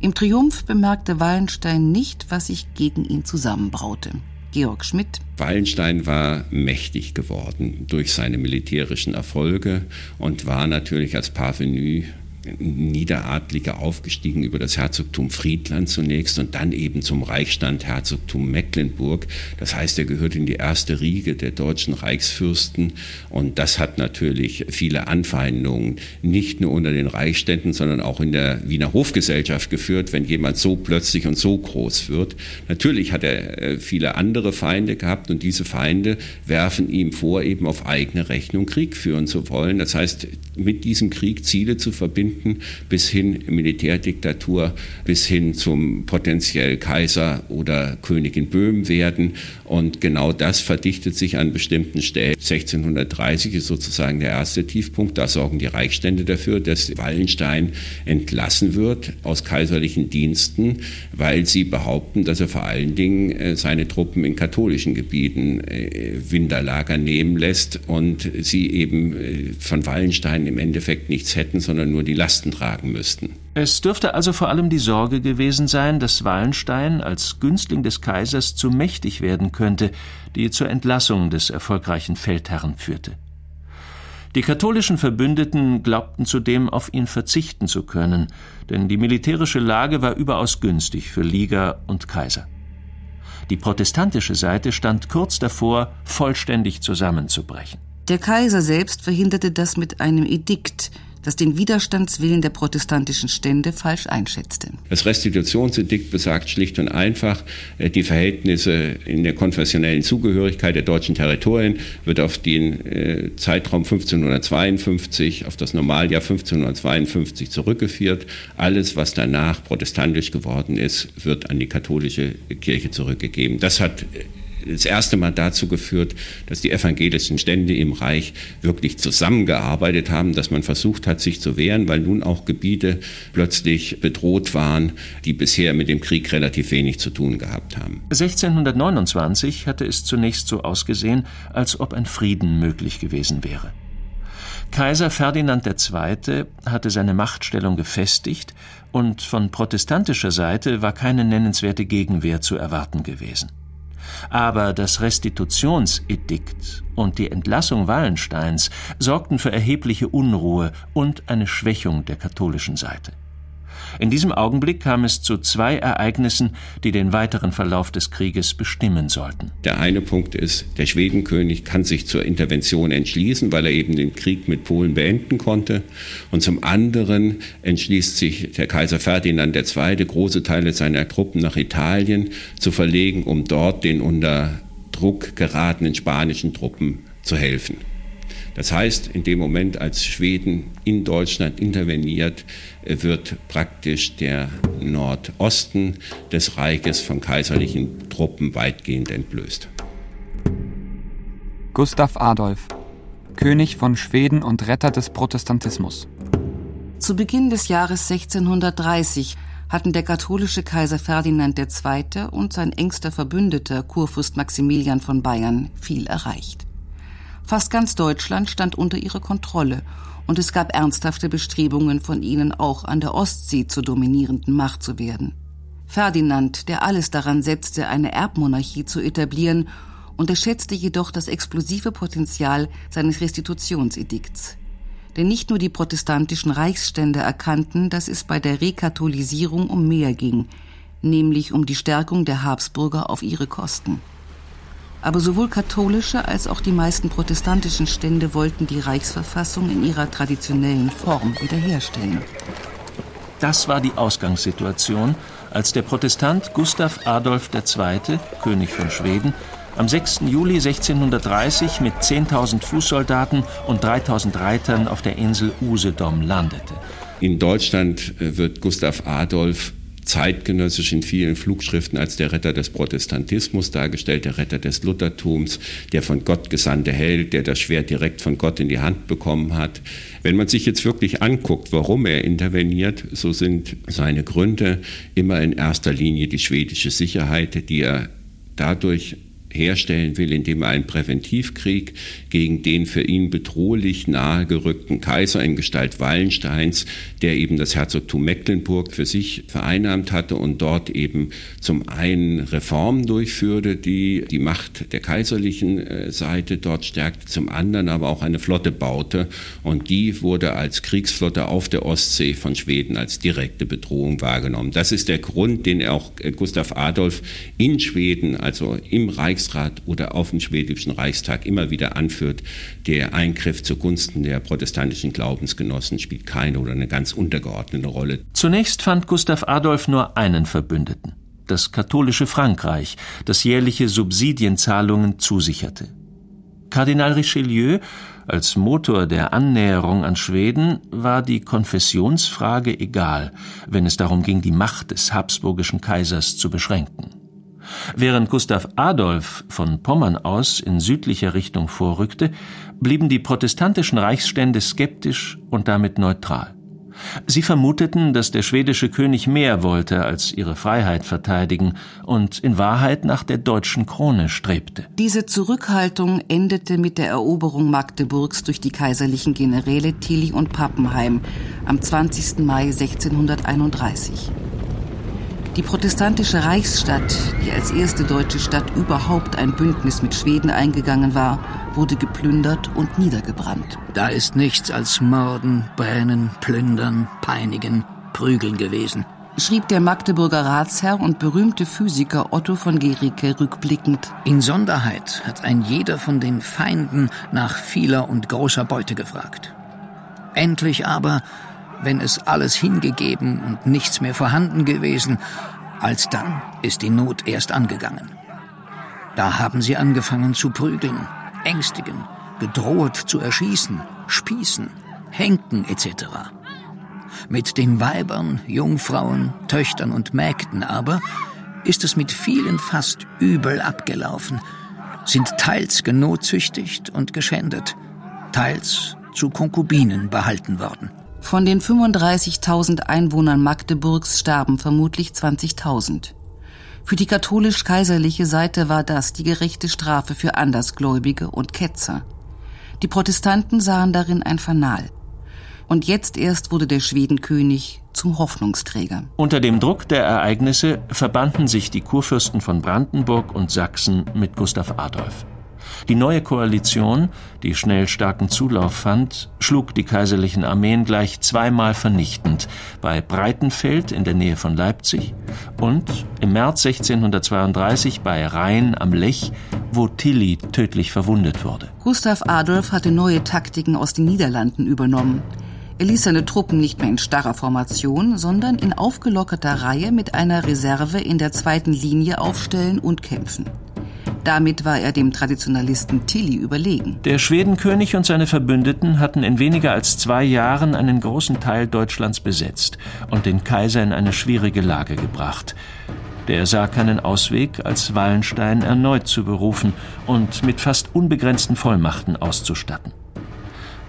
[0.00, 4.12] Im Triumph bemerkte Wallenstein nicht, was sich gegen ihn zusammenbraute.
[4.52, 5.20] Georg Schmidt.
[5.38, 9.86] Wallenstein war mächtig geworden durch seine militärischen Erfolge
[10.18, 12.04] und war natürlich als Parvenu
[12.58, 19.28] Niederadlige aufgestiegen über das Herzogtum Friedland zunächst und dann eben zum Reichsstand Herzogtum Mecklenburg.
[19.58, 22.94] Das heißt, er gehört in die erste Riege der deutschen Reichsfürsten
[23.30, 28.68] und das hat natürlich viele Anfeindungen nicht nur unter den Reichsständen, sondern auch in der
[28.68, 32.34] Wiener Hofgesellschaft geführt, wenn jemand so plötzlich und so groß wird.
[32.68, 37.68] Natürlich hat er äh, viele andere Feinde gehabt und diese Feinde werfen ihm vor, eben
[37.68, 39.78] auf eigene Rechnung Krieg führen zu wollen.
[39.78, 40.26] Das heißt,
[40.56, 47.44] mit diesem Krieg Ziele zu verbinden, hinten bis hin Militärdiktatur, bis hin zum potenziell Kaiser
[47.48, 49.32] oder Königin Böhm werden.
[49.64, 52.34] Und genau das verdichtet sich an bestimmten Stellen.
[52.34, 55.18] 1630 ist sozusagen der erste Tiefpunkt.
[55.18, 57.72] Da sorgen die Reichsstände dafür, dass Wallenstein
[58.04, 60.78] entlassen wird aus kaiserlichen Diensten,
[61.12, 66.12] weil sie behaupten, dass er vor allen Dingen äh, seine Truppen in katholischen Gebieten äh,
[66.28, 72.02] Winterlager nehmen lässt und sie eben äh, von Wallenstein im Endeffekt nichts hätten, sondern nur
[72.02, 73.34] die Lasten tragen müssten.
[73.54, 78.54] Es dürfte also vor allem die Sorge gewesen sein, dass Wallenstein als Günstling des Kaisers
[78.54, 79.90] zu mächtig werden könnte,
[80.36, 83.16] die zur Entlassung des erfolgreichen Feldherrn führte.
[84.36, 88.28] Die katholischen Verbündeten glaubten zudem auf ihn verzichten zu können,
[88.70, 92.46] denn die militärische Lage war überaus günstig für Liga und Kaiser.
[93.50, 97.80] Die protestantische Seite stand kurz davor, vollständig zusammenzubrechen.
[98.08, 104.06] Der Kaiser selbst verhinderte das mit einem Edikt, das den Widerstandswillen der protestantischen Stände falsch
[104.06, 104.70] einschätzte.
[104.88, 107.42] Das Restitutionsedikt besagt schlicht und einfach,
[107.78, 113.84] äh, die Verhältnisse in der konfessionellen Zugehörigkeit der deutschen Territorien wird auf den äh, Zeitraum
[113.84, 118.26] 1552, auf das Normaljahr 1552 zurückgeführt.
[118.56, 123.58] Alles, was danach protestantisch geworden ist, wird an die katholische Kirche zurückgegeben.
[123.58, 124.24] Das hat äh,
[124.66, 126.14] das erste Mal dazu geführt,
[126.46, 131.56] dass die evangelischen Stände im Reich wirklich zusammengearbeitet haben, dass man versucht hat, sich zu
[131.56, 133.00] wehren, weil nun auch Gebiete
[133.32, 134.92] plötzlich bedroht waren,
[135.24, 138.02] die bisher mit dem Krieg relativ wenig zu tun gehabt haben.
[138.10, 143.72] 1629 hatte es zunächst so ausgesehen, als ob ein Frieden möglich gewesen wäre.
[144.72, 146.44] Kaiser Ferdinand II.
[146.64, 148.54] hatte seine Machtstellung gefestigt
[148.90, 153.50] und von protestantischer Seite war keine nennenswerte Gegenwehr zu erwarten gewesen.
[154.30, 162.16] Aber das Restitutionsedikt und die Entlassung Wallensteins sorgten für erhebliche Unruhe und eine Schwächung der
[162.16, 163.12] katholischen Seite.
[164.02, 169.08] In diesem Augenblick kam es zu zwei Ereignissen, die den weiteren Verlauf des Krieges bestimmen
[169.08, 169.52] sollten.
[169.62, 174.12] Der eine Punkt ist, der Schwedenkönig kann sich zur Intervention entschließen, weil er eben den
[174.12, 175.84] Krieg mit Polen beenden konnte.
[176.32, 182.30] Und zum anderen entschließt sich der Kaiser Ferdinand II., große Teile seiner Truppen nach Italien
[182.58, 187.76] zu verlegen, um dort den unter Druck geratenen spanischen Truppen zu helfen.
[188.54, 192.44] Das heißt, in dem Moment, als Schweden in Deutschland interveniert,
[192.84, 194.48] wird praktisch der
[194.80, 195.98] Nordosten
[196.30, 199.68] des Reiches von kaiserlichen Truppen weitgehend entblößt.
[201.74, 202.68] Gustav Adolf,
[203.36, 206.06] König von Schweden und Retter des Protestantismus.
[206.98, 209.36] Zu Beginn des Jahres 1630
[209.68, 212.26] hatten der katholische Kaiser Ferdinand II.
[212.30, 216.66] und sein engster Verbündeter Kurfürst Maximilian von Bayern viel erreicht.
[217.44, 219.82] Fast ganz Deutschland stand unter ihrer Kontrolle
[220.26, 224.98] und es gab ernsthafte Bestrebungen von ihnen auch an der Ostsee zur dominierenden Macht zu
[224.98, 225.34] werden.
[225.86, 229.68] Ferdinand, der alles daran setzte, eine Erbmonarchie zu etablieren,
[230.16, 234.56] unterschätzte jedoch das explosive Potenzial seines Restitutionsedikts.
[235.16, 240.46] Denn nicht nur die protestantischen Reichsstände erkannten, dass es bei der Rekatholisierung um mehr ging,
[241.02, 244.00] nämlich um die Stärkung der Habsburger auf ihre Kosten.
[245.02, 250.90] Aber sowohl katholische als auch die meisten protestantischen Stände wollten die Reichsverfassung in ihrer traditionellen
[250.90, 252.22] Form wiederherstellen.
[253.40, 255.16] Das war die Ausgangssituation,
[255.50, 259.34] als der Protestant Gustav Adolf II., König von Schweden,
[259.76, 260.20] am 6.
[260.26, 266.74] Juli 1630 mit 10.000 Fußsoldaten und 3.000 Reitern auf der Insel Usedom landete.
[267.20, 269.72] In Deutschland äh, wird Gustav Adolf
[270.04, 275.60] zeitgenössisch in vielen Flugschriften als der Retter des Protestantismus dargestellt, der Retter des Luthertums,
[275.92, 279.54] der von Gott gesandte Held, der das Schwert direkt von Gott in die Hand bekommen
[279.54, 279.80] hat.
[280.22, 284.78] Wenn man sich jetzt wirklich anguckt, warum er interveniert, so sind seine Gründe
[285.14, 288.08] immer in erster Linie die schwedische Sicherheit, die er
[288.56, 289.16] dadurch
[289.54, 291.94] herstellen will, indem er einen Präventivkrieg
[292.30, 296.86] gegen den für ihn bedrohlich nahegerückten Kaiser in Gestalt Wallensteins,
[297.20, 303.06] der eben das Herzogtum Mecklenburg für sich vereinnahmt hatte und dort eben zum einen Reformen
[303.06, 308.38] durchführte, die die Macht der kaiserlichen äh, Seite dort stärkte, zum anderen aber auch eine
[308.38, 309.28] Flotte baute
[309.62, 314.70] und die wurde als Kriegsflotte auf der Ostsee von Schweden als direkte Bedrohung wahrgenommen.
[314.70, 317.22] Das ist der Grund, den auch äh, Gustav Adolf
[317.58, 322.42] in Schweden, also im Reichs Reichsrat oder auf dem schwedischen Reichstag immer wieder anführt,
[322.86, 328.20] der Eingriff zugunsten der protestantischen Glaubensgenossen spielt keine oder eine ganz untergeordnete Rolle.
[328.32, 331.14] Zunächst fand Gustav Adolf nur einen Verbündeten,
[331.46, 335.88] das katholische Frankreich, das jährliche Subsidienzahlungen zusicherte.
[336.70, 337.80] Kardinal Richelieu,
[338.26, 343.32] als Motor der Annäherung an Schweden, war die Konfessionsfrage egal,
[343.66, 347.21] wenn es darum ging, die Macht des habsburgischen Kaisers zu beschränken.
[347.96, 352.30] Während Gustav Adolf von Pommern aus in südlicher Richtung vorrückte,
[352.80, 356.54] blieben die protestantischen Reichsstände skeptisch und damit neutral.
[357.26, 363.04] Sie vermuteten, dass der schwedische König mehr wollte als ihre Freiheit verteidigen und in Wahrheit
[363.04, 364.86] nach der deutschen Krone strebte.
[364.98, 371.20] Diese Zurückhaltung endete mit der Eroberung Magdeburgs durch die kaiserlichen Generäle Tilly und Pappenheim
[371.64, 372.38] am 20.
[372.40, 374.30] Mai 1631.
[375.56, 381.38] Die protestantische Reichsstadt, die als erste deutsche Stadt überhaupt ein Bündnis mit Schweden eingegangen war,
[381.74, 383.78] wurde geplündert und niedergebrannt.
[383.92, 387.84] Da ist nichts als Morden, Brennen, Plündern, Peinigen,
[388.14, 389.04] Prügeln gewesen,
[389.36, 394.10] schrieb der Magdeburger Ratsherr und berühmte Physiker Otto von Gericke rückblickend.
[394.24, 399.54] Insonderheit hat ein jeder von den Feinden nach vieler und großer Beute gefragt.
[400.34, 401.20] Endlich aber
[401.82, 405.18] wenn es alles hingegeben und nichts mehr vorhanden gewesen,
[405.80, 408.10] alsdann ist die Not erst angegangen.
[409.16, 411.06] Da haben sie angefangen zu prügeln,
[411.44, 412.04] ängstigen,
[412.40, 414.70] gedroht zu erschießen, spießen,
[415.10, 416.06] henken etc.
[417.28, 421.00] Mit den Weibern, Jungfrauen, Töchtern und Mägden aber
[421.64, 424.40] ist es mit vielen fast übel abgelaufen,
[425.04, 427.76] sind teils genozüchtigt und geschändet,
[428.32, 430.90] teils zu Konkubinen behalten worden.
[431.22, 436.12] Von den 35.000 Einwohnern Magdeburgs starben vermutlich 20.000.
[436.84, 442.02] Für die katholisch-kaiserliche Seite war das die gerechte Strafe für Andersgläubige und Ketzer.
[442.82, 444.90] Die Protestanten sahen darin ein Fanal.
[445.68, 449.04] Und jetzt erst wurde der Schwedenkönig zum Hoffnungsträger.
[449.16, 454.74] Unter dem Druck der Ereignisse verbanden sich die Kurfürsten von Brandenburg und Sachsen mit Gustav
[454.76, 455.24] Adolf.
[455.88, 457.08] Die neue Koalition,
[457.42, 462.48] die schnell starken Zulauf fand, schlug die kaiserlichen Armeen gleich zweimal vernichtend,
[462.80, 465.14] bei Breitenfeld in der Nähe von Leipzig
[465.60, 469.32] und im März 1632 bei Rhein am Lech,
[469.72, 471.68] wo Tilly tödlich verwundet wurde.
[471.82, 475.22] Gustav Adolf hatte neue Taktiken aus den Niederlanden übernommen.
[475.78, 480.46] Er ließ seine Truppen nicht mehr in starrer Formation, sondern in aufgelockerter Reihe mit einer
[480.46, 483.46] Reserve in der zweiten Linie aufstellen und kämpfen.
[484.24, 487.00] Damit war er dem Traditionalisten Tilly überlegen.
[487.04, 492.20] Der Schwedenkönig und seine Verbündeten hatten in weniger als zwei Jahren einen großen Teil Deutschlands
[492.20, 492.78] besetzt
[493.10, 495.56] und den Kaiser in eine schwierige Lage gebracht.
[496.28, 499.72] Der sah keinen Ausweg, als Wallenstein erneut zu berufen
[500.06, 502.92] und mit fast unbegrenzten Vollmachten auszustatten.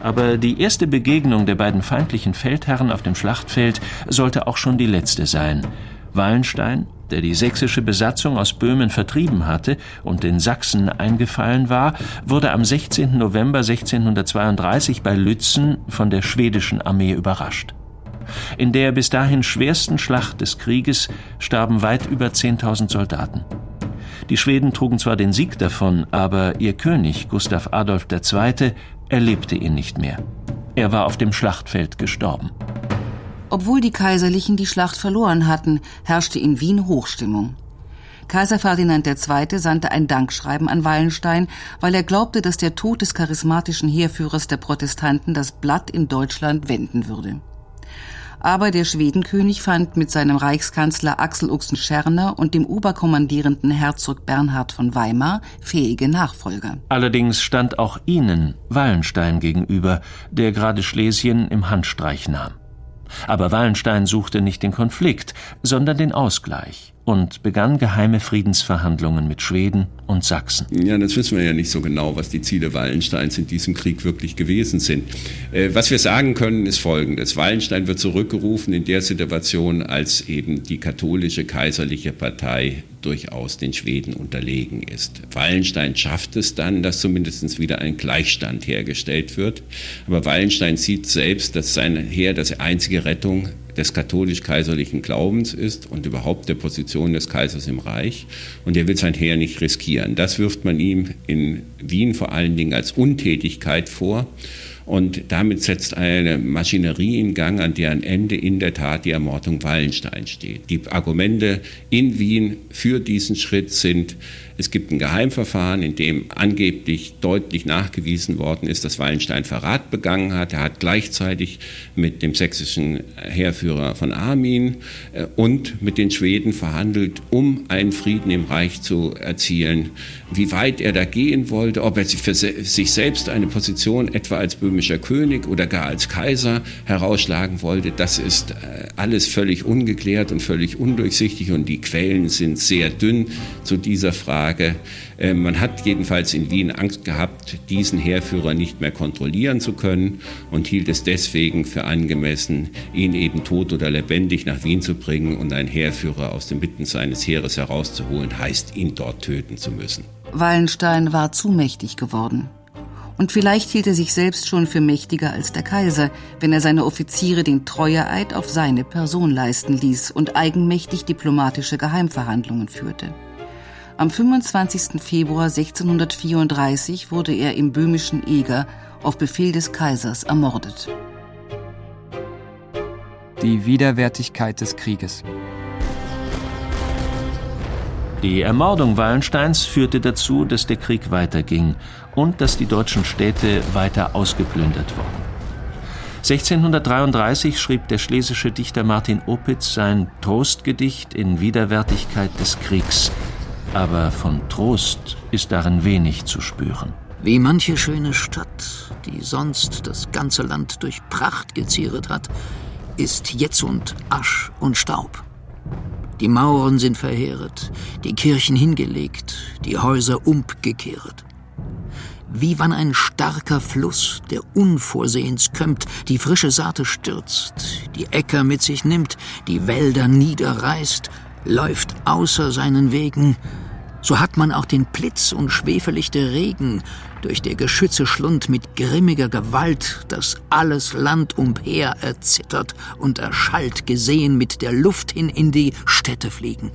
[0.02, 4.88] Aber die erste Begegnung der beiden feindlichen Feldherren auf dem Schlachtfeld sollte auch schon die
[4.88, 5.65] letzte sein.
[6.15, 11.93] Wallenstein der die sächsische Besatzung aus Böhmen vertrieben hatte und den Sachsen eingefallen war,
[12.26, 13.17] wurde am 16.
[13.19, 17.76] November 1632 bei Lützen von der schwedischen Armee überrascht.
[18.58, 23.45] In der bis dahin schwersten Schlacht des Krieges starben weit über 10.000 Soldaten.
[24.30, 28.71] Die Schweden trugen zwar den Sieg davon, aber ihr König Gustav Adolf II.
[29.10, 30.17] erlebte ihn nicht mehr.
[30.76, 32.49] Er war auf dem Schlachtfeld gestorben.
[33.54, 37.54] Obwohl die Kaiserlichen die Schlacht verloren hatten, herrschte in Wien Hochstimmung.
[38.28, 39.60] Kaiser Ferdinand II.
[39.60, 41.48] sandte ein Dankschreiben an Wallenstein,
[41.80, 46.68] weil er glaubte, dass der Tod des charismatischen Heerführers der Protestanten das Blatt in Deutschland
[46.68, 47.42] wenden würde.
[48.39, 54.96] Aber der Schwedenkönig fand mit seinem Reichskanzler Axel Oxenstierna und dem oberkommandierenden Herzog Bernhard von
[54.96, 56.78] Weimar fähige Nachfolger.
[56.89, 62.54] Allerdings stand auch ihnen Wallenstein gegenüber, der gerade Schlesien im Handstreich nahm.
[63.28, 69.88] Aber Wallenstein suchte nicht den Konflikt, sondern den Ausgleich und begann geheime Friedensverhandlungen mit Schweden
[70.08, 70.68] und Sachsen.
[70.72, 74.06] Ja, das wissen wir ja nicht so genau, was die Ziele Wallensteins in diesem Krieg
[74.06, 75.04] wirklich gewesen sind.
[75.52, 77.36] Äh, was wir sagen können, ist Folgendes.
[77.36, 84.13] Wallenstein wird zurückgerufen in der Situation, als eben die katholische kaiserliche Partei durchaus den Schweden
[84.13, 85.22] unterlegen ist.
[85.34, 89.62] Wallenstein schafft es dann, dass zumindest wieder ein Gleichstand hergestellt wird.
[90.08, 96.06] Aber Wallenstein sieht selbst, dass sein Heer das einzige Rettung des katholisch-kaiserlichen Glaubens ist und
[96.06, 98.28] überhaupt der Position des Kaisers im Reich.
[98.66, 100.16] Und er will sein Heer nicht riskieren.
[100.16, 104.28] Das wirft man ihm in Wien vor allen Dingen als Untätigkeit vor.
[104.86, 109.64] Und damit setzt eine Maschinerie in Gang, an deren Ende in der Tat die Ermordung
[109.64, 110.70] Wallenstein steht.
[110.70, 114.18] Die Argumente in Wien für diesen Schritt sind
[114.58, 120.34] Es gibt ein Geheimverfahren, in dem angeblich deutlich nachgewiesen worden ist, dass Wallenstein Verrat begangen
[120.34, 120.54] hat.
[120.54, 121.60] Er hat gleichzeitig
[121.96, 124.78] mit dem sächsischen Heerführer von Armin
[125.13, 129.89] äh, und mit den Schweden verhandelt, um einen Frieden im Reich zu erzielen.
[130.32, 134.38] Wie weit er da gehen wollte, ob er sich für sich selbst eine Position etwa
[134.38, 140.32] als böhmischer König oder gar als Kaiser herausschlagen wollte, das ist äh, alles völlig ungeklärt
[140.32, 143.28] und völlig undurchsichtig und die Quellen sind sehr dünn
[143.63, 144.42] zu dieser Frage.
[144.51, 150.19] Äh, man hat jedenfalls in Wien Angst gehabt, diesen Heerführer nicht mehr kontrollieren zu können
[150.51, 155.38] und hielt es deswegen für angemessen, ihn eben tot oder lebendig nach Wien zu bringen
[155.38, 160.06] und einen Heerführer aus den Mitten seines Heeres herauszuholen, heißt ihn dort töten zu müssen.
[160.32, 162.49] Wallenstein war zu mächtig geworden.
[163.17, 166.84] Und vielleicht hielt er sich selbst schon für mächtiger als der Kaiser, wenn er seine
[166.84, 173.13] Offiziere den Treueeid auf seine Person leisten ließ und eigenmächtig diplomatische Geheimverhandlungen führte.
[174.04, 175.02] Am 25.
[175.02, 178.68] Februar 1634 wurde er im böhmischen Eger
[179.02, 180.89] auf Befehl des Kaisers ermordet.
[183.42, 185.24] Die Widerwärtigkeit des Krieges.
[188.22, 191.76] Die Ermordung Wallensteins führte dazu, dass der Krieg weiterging
[192.13, 195.24] und dass die deutschen Städte weiter ausgeplündert wurden.
[196.18, 203.10] 1633 schrieb der schlesische Dichter Martin Opitz sein Trostgedicht in Widerwärtigkeit des Kriegs.
[203.74, 206.94] Aber von Trost ist darin wenig zu spüren.
[207.24, 212.30] Wie manche schöne Stadt, die sonst das ganze Land durch Pracht gezieret hat,
[212.98, 215.24] ist jetzund Asch und Staub.
[216.20, 217.72] Die Mauern sind verheeret,
[218.04, 221.26] die Kirchen hingelegt, die Häuser umgekehrt.
[222.32, 228.62] Wie wann ein starker Fluss, der unvorsehens kömmt, die frische Saate stürzt, die Äcker mit
[228.62, 231.10] sich nimmt, die Wälder niederreißt,
[231.46, 233.38] läuft außer seinen Wegen,
[234.04, 236.84] so hat man auch den Blitz und schwefelichte Regen
[237.22, 244.38] durch der Geschütze Schlund mit grimmiger Gewalt das alles Land umher erzittert und erschallt gesehen
[244.38, 246.72] mit der Luft hin in die Städte fliegen.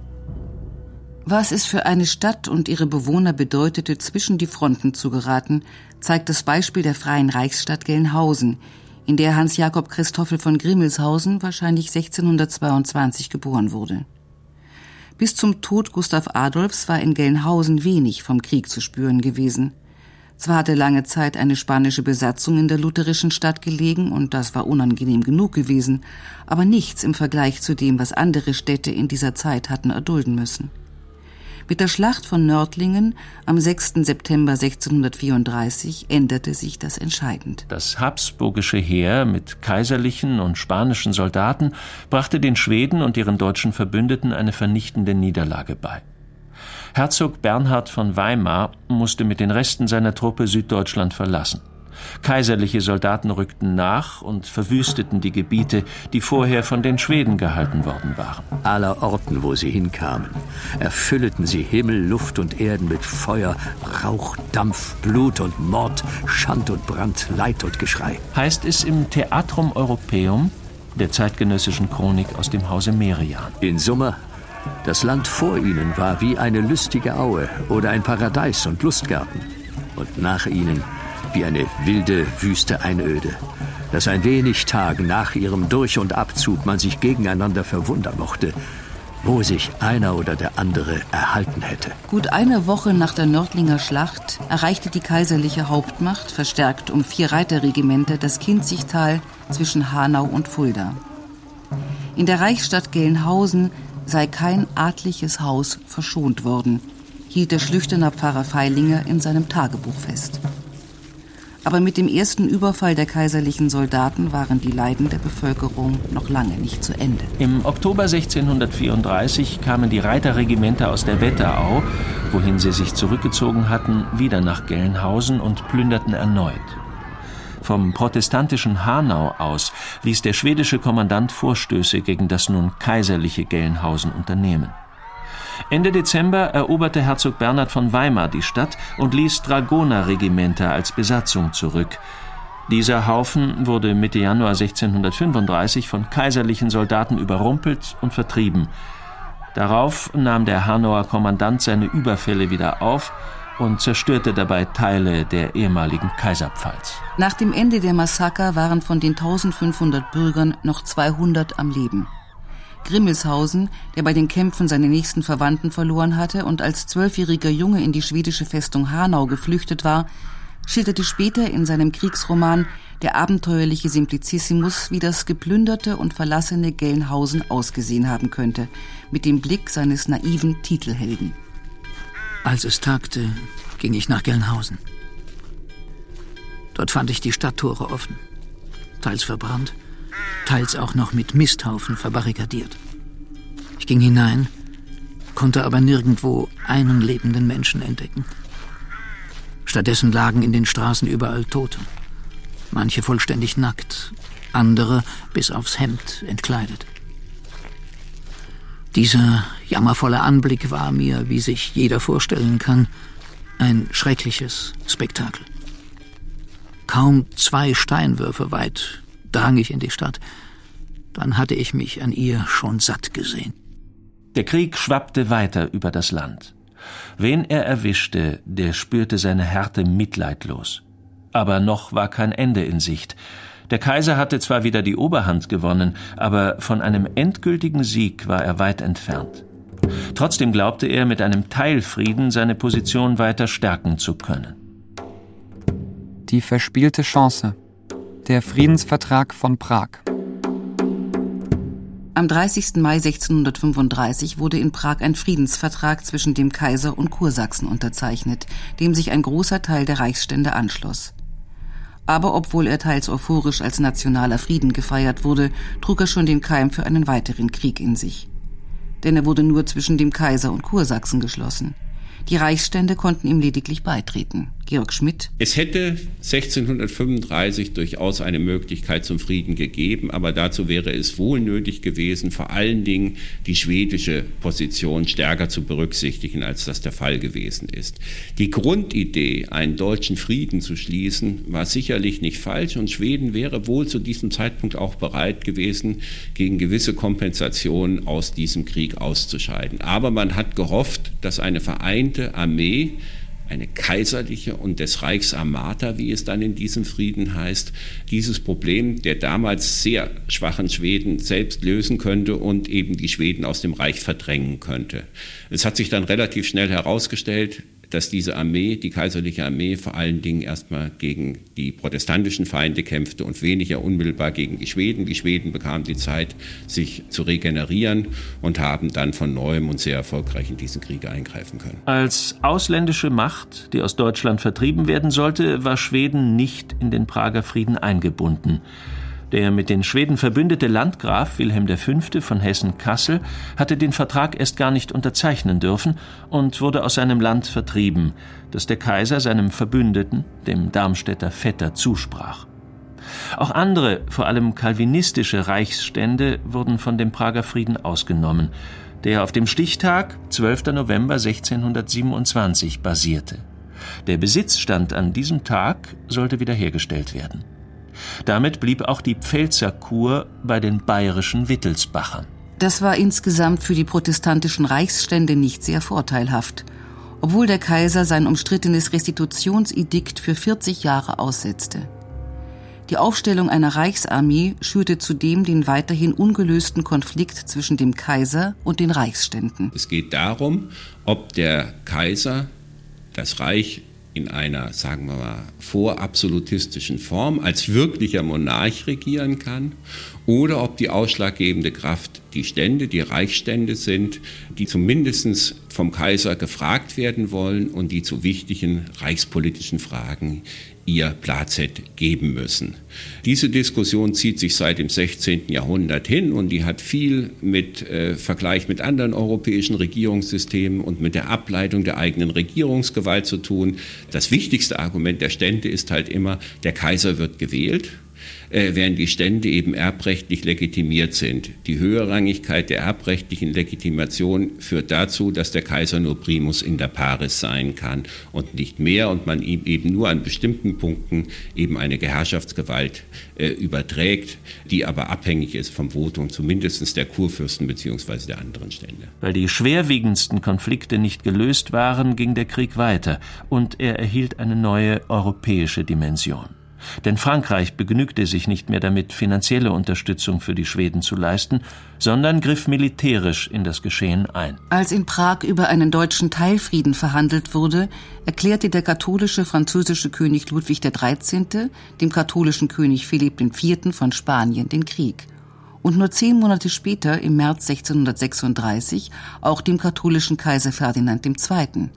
[1.27, 5.62] Was es für eine Stadt und ihre Bewohner bedeutete, zwischen die Fronten zu geraten,
[6.01, 8.57] zeigt das Beispiel der freien Reichsstadt Gelnhausen,
[9.05, 14.07] in der Hans Jakob Christoffel von Grimmelshausen wahrscheinlich 1622 geboren wurde.
[15.18, 19.72] Bis zum Tod Gustav Adolfs war in Gelnhausen wenig vom Krieg zu spüren gewesen.
[20.37, 24.68] Zwar hatte lange Zeit eine spanische Besatzung in der lutherischen Stadt gelegen, und das war
[24.68, 26.04] unangenehm genug gewesen,
[26.46, 30.70] aber nichts im Vergleich zu dem, was andere Städte in dieser Zeit hatten erdulden müssen.
[31.68, 33.96] Mit der Schlacht von Nördlingen am 6.
[33.96, 37.66] September 1634 änderte sich das entscheidend.
[37.68, 41.74] Das habsburgische Heer mit kaiserlichen und spanischen Soldaten
[42.09, 46.00] brachte den Schweden und ihren deutschen Verbündeten eine vernichtende Niederlage bei.
[46.94, 51.61] Herzog Bernhard von Weimar musste mit den Resten seiner Truppe Süddeutschland verlassen.
[52.23, 58.16] Kaiserliche Soldaten rückten nach und verwüsteten die Gebiete, die vorher von den Schweden gehalten worden
[58.16, 58.44] waren.
[58.62, 60.31] Aller Orten, wo sie hinkamen,
[60.79, 63.57] erfüllten sie Himmel, Luft und Erden mit Feuer,
[64.05, 68.18] Rauch, Dampf, Blut und Mord, Schand und Brand, Leid und Geschrei.
[68.37, 70.51] Heißt es im Theatrum Europäum,
[70.94, 73.53] der zeitgenössischen Chronik aus dem Hause Merian.
[73.61, 74.16] In Summe
[74.85, 79.40] das Land vor ihnen war wie eine lüstige Aue oder ein Paradies und Lustgarten.
[79.97, 80.83] Und nach ihnen
[81.35, 83.37] wie eine wilde, wüste Einöde,
[83.93, 88.53] dass ein wenig Tage nach ihrem Durch- und Abzug man sich gegeneinander verwundern mochte,
[89.25, 91.91] wo sich einer oder der andere erhalten hätte.
[92.09, 98.17] Gut eine Woche nach der Nördlinger Schlacht erreichte die kaiserliche Hauptmacht, verstärkt um vier Reiterregimenter,
[98.17, 100.95] das Kinzigtal zwischen Hanau und Fulda.
[102.17, 103.71] In der Reichsstadt Gelnhausen
[104.07, 106.81] sei kein adliches Haus verschont worden,
[107.29, 110.41] hielt der Schlüchterner Pfarrer Feilinger in seinem Tagebuch fest.
[111.68, 116.54] Aber mit dem ersten Überfall der kaiserlichen Soldaten waren die Leiden der Bevölkerung noch lange
[116.54, 117.22] nicht zu Ende.
[117.38, 121.83] Im Oktober 1634 kamen die Reiterregimenter aus der Wetterau,
[122.33, 126.54] wohin sie sich zurückgezogen hatten, wieder nach Gelnhausen und plünderten erneut.
[127.61, 129.70] Vom protestantischen Hanau aus
[130.04, 134.70] ließ der schwedische Kommandant Vorstöße gegen das nun kaiserliche Gelnhausen unternehmen.
[135.71, 141.99] Ende Dezember eroberte Herzog Bernhard von Weimar die Stadt und ließ Dragonerregimenter als Besatzung zurück.
[142.71, 148.68] Dieser Haufen wurde Mitte Januar 1635 von kaiserlichen Soldaten überrumpelt und vertrieben.
[149.55, 153.12] Darauf nahm der Hanauer Kommandant seine Überfälle wieder auf
[153.59, 157.01] und zerstörte dabei Teile der ehemaligen Kaiserpfalz.
[157.16, 162.07] Nach dem Ende der Massaker waren von den 1500 Bürgern noch 200 am Leben.
[162.88, 167.92] Grimmelshausen, der bei den Kämpfen seine nächsten Verwandten verloren hatte und als zwölfjähriger Junge in
[167.92, 170.06] die schwedische Festung Hanau geflüchtet war,
[170.67, 172.67] schilderte später in seinem Kriegsroman
[173.02, 178.67] Der abenteuerliche Simplicissimus, wie das geplünderte und verlassene Gelnhausen ausgesehen haben könnte,
[179.13, 181.33] mit dem Blick seines naiven Titelhelden.
[182.42, 183.31] Als es tagte,
[183.79, 184.79] ging ich nach Gelnhausen.
[186.75, 188.17] Dort fand ich die Stadttore offen,
[189.00, 189.75] teils verbrannt,
[190.46, 192.77] teils auch noch mit Misthaufen verbarrikadiert.
[193.79, 194.48] Ich ging hinein,
[195.35, 198.25] konnte aber nirgendwo einen lebenden Menschen entdecken.
[199.64, 201.79] Stattdessen lagen in den Straßen überall Tote.
[202.71, 204.12] Manche vollständig nackt,
[204.52, 206.87] andere bis aufs Hemd entkleidet.
[208.94, 212.88] Dieser jammervolle Anblick war mir, wie sich jeder vorstellen kann,
[213.58, 215.44] ein schreckliches Spektakel.
[216.87, 219.02] Kaum zwei Steinwürfe weit
[219.33, 220.20] drang ich in die Stadt.
[221.12, 223.52] Dann hatte ich mich an ihr schon satt gesehen.
[224.37, 226.54] Der Krieg schwappte weiter über das Land.
[227.16, 230.83] Wen er erwischte, der spürte seine Härte mitleidlos.
[231.33, 233.16] Aber noch war kein Ende in Sicht.
[233.70, 238.58] Der Kaiser hatte zwar wieder die Oberhand gewonnen, aber von einem endgültigen Sieg war er
[238.58, 239.44] weit entfernt.
[240.14, 244.54] Trotzdem glaubte er, mit einem Teilfrieden seine Position weiter stärken zu können.
[246.29, 247.54] Die verspielte Chance.
[248.29, 249.88] Der Friedensvertrag von Prag.
[252.12, 252.76] Am 30.
[252.76, 258.44] Mai 1635 wurde in Prag ein Friedensvertrag zwischen dem Kaiser und Kursachsen unterzeichnet,
[258.81, 261.14] dem sich ein großer Teil der Reichsstände anschloss.
[262.04, 265.50] Aber obwohl er teils euphorisch als nationaler Frieden gefeiert wurde,
[265.81, 268.29] trug er schon den Keim für einen weiteren Krieg in sich.
[269.04, 271.74] Denn er wurde nur zwischen dem Kaiser und Kursachsen geschlossen.
[272.29, 274.50] Die Reichsstände konnten ihm lediglich beitreten.
[274.69, 275.31] Georg Schmidt.
[275.38, 281.81] Es hätte 1635 durchaus eine Möglichkeit zum Frieden gegeben, aber dazu wäre es wohl nötig
[281.81, 283.16] gewesen, vor allen Dingen
[283.46, 287.98] die schwedische Position stärker zu berücksichtigen, als das der Fall gewesen ist.
[288.37, 293.87] Die Grundidee, einen deutschen Frieden zu schließen, war sicherlich nicht falsch und Schweden wäre wohl
[293.87, 296.02] zu diesem Zeitpunkt auch bereit gewesen,
[296.35, 299.81] gegen gewisse Kompensationen aus diesem Krieg auszuscheiden.
[299.81, 302.98] Aber man hat gehofft, dass eine vereinte Armee
[303.49, 307.73] eine kaiserliche und des Reichs Armata, wie es dann in diesem Frieden heißt,
[308.11, 313.61] dieses Problem der damals sehr schwachen Schweden selbst lösen könnte und eben die Schweden aus
[313.61, 315.05] dem Reich verdrängen könnte.
[315.51, 320.23] Es hat sich dann relativ schnell herausgestellt, dass diese Armee, die kaiserliche Armee, vor allen
[320.23, 325.07] Dingen erstmal gegen die protestantischen Feinde kämpfte und weniger unmittelbar gegen die Schweden.
[325.07, 326.35] Die Schweden bekamen die Zeit,
[326.67, 328.09] sich zu regenerieren
[328.43, 331.79] und haben dann von neuem und sehr erfolgreich in diesen Krieg eingreifen können.
[331.87, 337.43] Als ausländische Macht, die aus Deutschland vertrieben werden sollte, war Schweden nicht in den Prager
[337.43, 338.61] Frieden eingebunden.
[339.33, 342.20] Der mit den Schweden verbündete Landgraf Wilhelm V.
[342.20, 343.20] von Hessen-Kassel
[343.56, 345.98] hatte den Vertrag erst gar nicht unterzeichnen dürfen
[346.31, 348.14] und wurde aus seinem Land vertrieben,
[348.50, 352.46] das der Kaiser seinem Verbündeten, dem Darmstädter Vetter, zusprach.
[353.37, 358.50] Auch andere, vor allem kalvinistische Reichsstände wurden von dem Prager Frieden ausgenommen,
[359.04, 360.66] der auf dem Stichtag 12.
[360.66, 363.38] November 1627 basierte.
[364.06, 367.44] Der Besitzstand an diesem Tag sollte wiederhergestellt werden.
[368.25, 372.27] Damit blieb auch die Pfälzer Kur bei den bayerischen Wittelsbachern.
[372.59, 376.65] Das war insgesamt für die protestantischen Reichsstände nicht sehr vorteilhaft,
[377.21, 381.88] obwohl der Kaiser sein umstrittenes Restitutionsedikt für 40 Jahre aussetzte.
[382.90, 388.90] Die Aufstellung einer Reichsarmee schürte zudem den weiterhin ungelösten Konflikt zwischen dem Kaiser und den
[388.90, 389.71] Reichsständen.
[389.75, 390.71] Es geht darum,
[391.05, 392.49] ob der Kaiser
[393.13, 393.83] das Reich
[394.19, 399.73] in einer, sagen wir mal, vorabsolutistischen Form als wirklicher Monarch regieren kann
[400.27, 406.96] oder ob die ausschlaggebende Kraft die Stände, die Reichsstände sind, die zumindest vom Kaiser gefragt
[406.96, 410.42] werden wollen und die zu wichtigen reichspolitischen Fragen
[410.89, 412.75] ihr Plazet geben müssen.
[413.27, 415.43] Diese Diskussion zieht sich seit dem 16.
[415.49, 421.15] Jahrhundert hin und die hat viel mit äh, Vergleich mit anderen europäischen Regierungssystemen und mit
[421.15, 423.77] der Ableitung der eigenen Regierungsgewalt zu tun.
[424.11, 427.91] Das wichtigste Argument der Stände ist halt immer, der Kaiser wird gewählt
[428.50, 431.50] äh, während die Stände eben erbrechtlich legitimiert sind.
[431.66, 437.75] Die Höherrangigkeit der erbrechtlichen Legitimation führt dazu, dass der Kaiser nur Primus inter pares sein
[437.75, 443.04] kann und nicht mehr und man ihm eben nur an bestimmten Punkten eben eine Herrschaftsgewalt
[443.37, 444.38] äh, überträgt,
[444.71, 448.27] die aber abhängig ist vom Votum zumindest der Kurfürsten bzw.
[448.27, 449.08] der anderen Stände.
[449.21, 454.56] Weil die schwerwiegendsten Konflikte nicht gelöst waren, ging der Krieg weiter und er erhielt eine
[454.56, 456.58] neue europäische Dimension.
[457.04, 461.60] Denn Frankreich begnügte sich nicht mehr damit, finanzielle Unterstützung für die Schweden zu leisten,
[461.98, 464.58] sondern griff militärisch in das Geschehen ein.
[464.70, 467.88] Als in Prag über einen deutschen Teilfrieden verhandelt wurde,
[468.26, 471.70] erklärte der katholische französische König Ludwig XIII.
[472.00, 473.94] dem katholischen König Philipp IV.
[473.94, 475.26] von Spanien den Krieg.
[475.83, 479.10] Und nur zehn Monate später, im März 1636,
[479.40, 481.88] auch dem katholischen Kaiser Ferdinand II.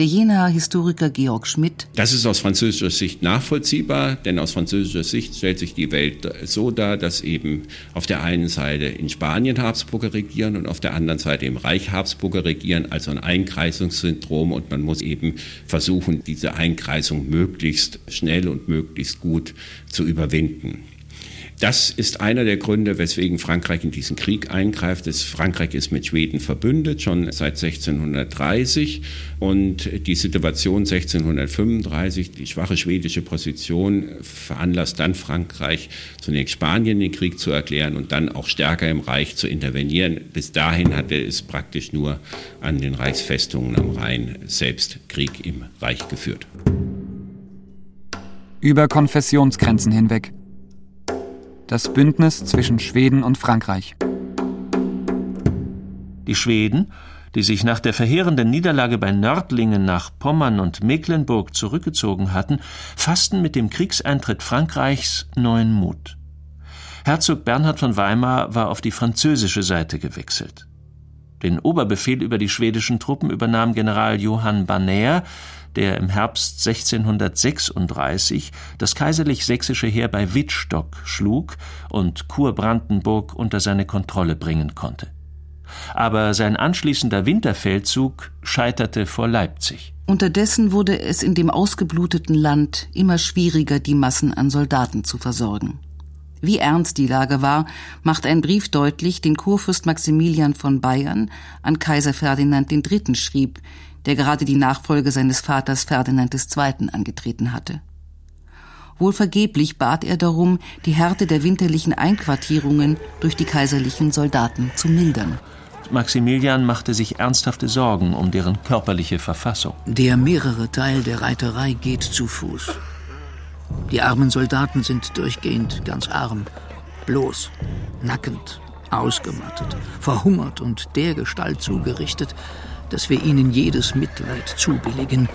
[0.00, 1.86] Der Jenaer Historiker Georg Schmidt.
[1.94, 6.70] Das ist aus französischer Sicht nachvollziehbar, denn aus französischer Sicht stellt sich die Welt so
[6.70, 11.18] dar, dass eben auf der einen Seite in Spanien Habsburger regieren und auf der anderen
[11.18, 15.34] Seite im Reich Habsburger regieren, also ein Einkreisungssyndrom und man muss eben
[15.66, 19.52] versuchen, diese Einkreisung möglichst schnell und möglichst gut
[19.86, 20.78] zu überwinden.
[21.60, 25.06] Das ist einer der Gründe, weswegen Frankreich in diesen Krieg eingreift.
[25.06, 29.02] Das Frankreich ist mit Schweden verbündet, schon seit 1630.
[29.40, 35.90] Und die Situation 1635, die schwache schwedische Position, veranlasst dann Frankreich,
[36.22, 40.18] zunächst Spanien den Krieg zu erklären und dann auch stärker im Reich zu intervenieren.
[40.32, 42.20] Bis dahin hatte es praktisch nur
[42.62, 46.46] an den Reichsfestungen am Rhein selbst Krieg im Reich geführt.
[48.62, 50.32] Über Konfessionsgrenzen hinweg
[51.70, 53.94] das Bündnis zwischen Schweden und Frankreich.
[56.26, 56.90] Die Schweden,
[57.36, 62.58] die sich nach der verheerenden Niederlage bei Nördlingen nach Pommern und Mecklenburg zurückgezogen hatten,
[62.96, 66.18] fassten mit dem Kriegseintritt Frankreichs neuen Mut.
[67.04, 70.66] Herzog Bernhard von Weimar war auf die französische Seite gewechselt.
[71.44, 75.22] Den Oberbefehl über die schwedischen Truppen übernahm General Johann Baner,
[75.76, 81.56] der im Herbst 1636 das kaiserlich-sächsische Heer bei Wittstock schlug
[81.88, 85.08] und Kurbrandenburg unter seine Kontrolle bringen konnte.
[85.94, 89.94] Aber sein anschließender Winterfeldzug scheiterte vor Leipzig.
[90.06, 95.78] Unterdessen wurde es in dem ausgebluteten Land immer schwieriger, die Massen an Soldaten zu versorgen.
[96.40, 97.66] Wie ernst die Lage war,
[98.02, 101.30] macht ein Brief deutlich, den Kurfürst Maximilian von Bayern
[101.62, 103.14] an Kaiser Ferdinand III.
[103.14, 103.60] schrieb,
[104.06, 106.88] der gerade die Nachfolge seines Vaters Ferdinand II.
[106.92, 107.80] angetreten hatte.
[108.98, 114.88] Wohl vergeblich bat er darum, die Härte der winterlichen Einquartierungen durch die kaiserlichen Soldaten zu
[114.88, 115.38] mildern.
[115.90, 119.74] Maximilian machte sich ernsthafte Sorgen um deren körperliche Verfassung.
[119.86, 122.72] Der mehrere Teil der Reiterei geht zu Fuß.
[123.90, 126.44] Die armen Soldaten sind durchgehend ganz arm,
[127.06, 127.50] bloß,
[128.02, 132.34] nackend, ausgemattet, verhungert und der Gestalt zugerichtet,
[132.90, 135.28] dass wir ihnen jedes Mitleid zubilligen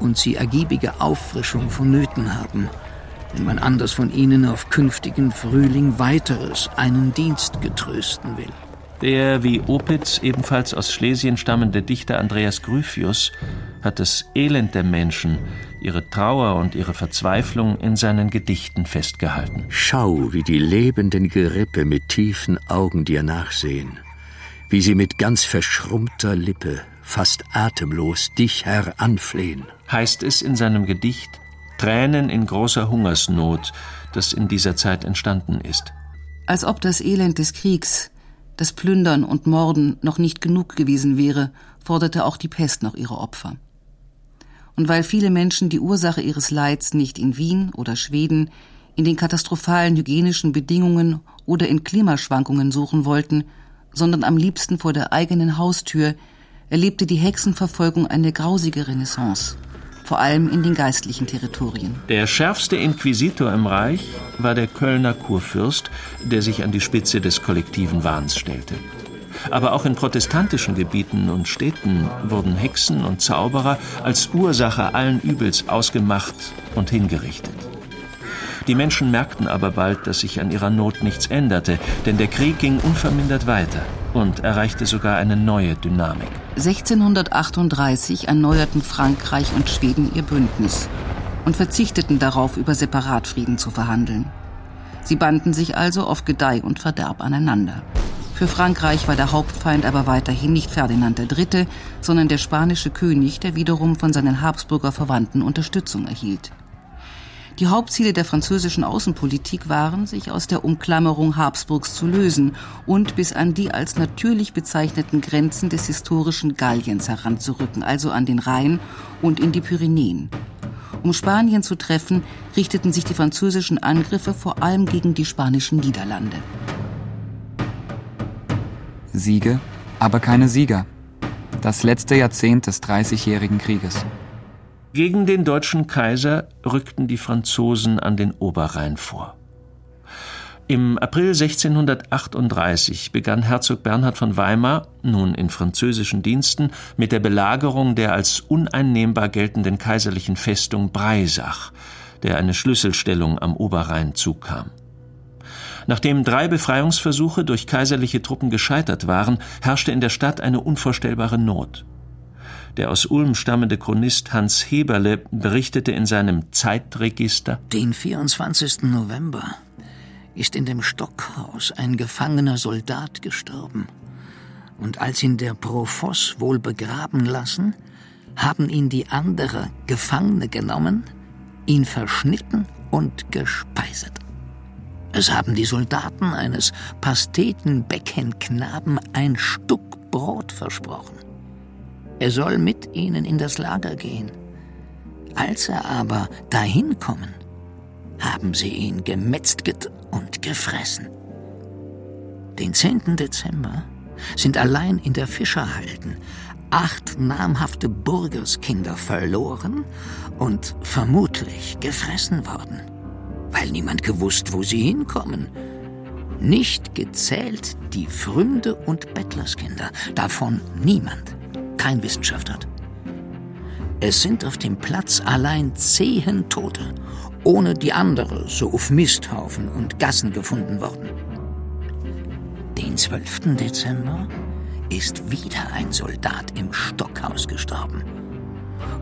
[0.00, 2.68] und sie ergiebige Auffrischung vonnöten haben,
[3.34, 8.52] wenn man anders von ihnen auf künftigen Frühling weiteres einen Dienst getrösten will.
[9.02, 13.30] Der wie Opitz ebenfalls aus Schlesien stammende Dichter Andreas Gryphius
[13.82, 15.38] hat das Elend der Menschen,
[15.80, 19.64] ihre Trauer und ihre Verzweiflung in seinen Gedichten festgehalten.
[19.68, 23.98] Schau, wie die lebenden Gerippe mit tiefen Augen dir nachsehen
[24.68, 29.64] wie sie mit ganz verschrumpfter Lippe, fast atemlos, dich, Herr, anflehen.
[29.90, 31.30] Heißt es in seinem Gedicht
[31.78, 33.72] Tränen in großer Hungersnot,
[34.12, 35.92] das in dieser Zeit entstanden ist.
[36.46, 38.10] Als ob das Elend des Kriegs,
[38.56, 41.52] das Plündern und Morden noch nicht genug gewesen wäre,
[41.84, 43.56] forderte auch die Pest noch ihre Opfer.
[44.74, 48.50] Und weil viele Menschen die Ursache ihres Leids nicht in Wien oder Schweden,
[48.94, 53.44] in den katastrophalen hygienischen Bedingungen oder in Klimaschwankungen suchen wollten,
[53.96, 56.14] sondern am liebsten vor der eigenen Haustür,
[56.70, 59.56] erlebte die Hexenverfolgung eine grausige Renaissance,
[60.04, 61.94] vor allem in den geistlichen Territorien.
[62.08, 64.04] Der schärfste Inquisitor im Reich
[64.38, 65.90] war der Kölner Kurfürst,
[66.24, 68.74] der sich an die Spitze des kollektiven Wahns stellte.
[69.50, 75.68] Aber auch in protestantischen Gebieten und Städten wurden Hexen und Zauberer als Ursache allen Übels
[75.68, 76.34] ausgemacht
[76.74, 77.75] und hingerichtet.
[78.66, 82.58] Die Menschen merkten aber bald, dass sich an ihrer Not nichts änderte, denn der Krieg
[82.58, 86.28] ging unvermindert weiter und erreichte sogar eine neue Dynamik.
[86.56, 90.88] 1638 erneuerten Frankreich und Schweden ihr Bündnis
[91.44, 94.24] und verzichteten darauf, über Separatfrieden zu verhandeln.
[95.04, 97.82] Sie banden sich also auf Gedeih und Verderb aneinander.
[98.34, 101.68] Für Frankreich war der Hauptfeind aber weiterhin nicht Ferdinand III.,
[102.00, 106.50] sondern der spanische König, der wiederum von seinen Habsburger Verwandten Unterstützung erhielt.
[107.58, 112.54] Die Hauptziele der französischen Außenpolitik waren, sich aus der Umklammerung Habsburgs zu lösen
[112.84, 118.40] und bis an die als natürlich bezeichneten Grenzen des historischen Galliens heranzurücken, also an den
[118.40, 118.78] Rhein
[119.22, 120.28] und in die Pyrenäen.
[121.02, 122.24] Um Spanien zu treffen,
[122.56, 126.36] richteten sich die französischen Angriffe vor allem gegen die spanischen Niederlande.
[129.14, 129.60] Siege,
[129.98, 130.84] aber keine Sieger.
[131.62, 134.04] Das letzte Jahrzehnt des Dreißigjährigen Krieges.
[134.96, 139.36] Gegen den deutschen Kaiser rückten die Franzosen an den Oberrhein vor.
[140.68, 147.94] Im April 1638 begann Herzog Bernhard von Weimar, nun in französischen Diensten, mit der Belagerung
[147.94, 151.72] der als uneinnehmbar geltenden kaiserlichen Festung Breisach,
[152.22, 154.70] der eine Schlüsselstellung am Oberrhein zukam.
[155.86, 161.84] Nachdem drei Befreiungsversuche durch kaiserliche Truppen gescheitert waren, herrschte in der Stadt eine unvorstellbare Not.
[162.76, 168.82] Der aus Ulm stammende Chronist Hans Heberle berichtete in seinem Zeitregister Den 24.
[168.82, 169.54] November
[170.34, 173.86] ist in dem Stockhaus ein gefangener Soldat gestorben.
[174.78, 177.74] Und als ihn der Profoss wohl begraben lassen,
[178.36, 181.04] haben ihn die andere Gefangene genommen,
[181.64, 184.12] ihn verschnitten und gespeiset.
[185.12, 191.25] Es haben die Soldaten eines Pastetenbeckenknaben ein Stück Brot versprochen.
[192.18, 194.30] Er soll mit ihnen in das Lager gehen.
[195.34, 197.34] Als er aber dahin kommen,
[198.18, 201.08] haben sie ihn gemetzget und gefressen.
[202.58, 203.16] Den 10.
[203.16, 203.84] Dezember
[204.34, 206.16] sind allein in der Fischerhalden
[206.70, 209.84] acht namhafte Burgerskinder verloren
[210.38, 212.80] und vermutlich gefressen worden,
[213.50, 215.48] weil niemand gewusst, wo sie hinkommen.
[216.40, 221.36] Nicht gezählt die Fründe und Bettlerskinder, davon niemand,
[221.86, 222.58] kein Wissenschaftler.
[224.00, 226.92] Es sind auf dem Platz allein zehn Tote
[227.44, 231.10] ohne die andere so auf Misthaufen und Gassen gefunden worden.
[232.76, 233.54] Den 12.
[233.54, 234.26] Dezember
[234.88, 238.02] ist wieder ein Soldat im Stockhaus gestorben.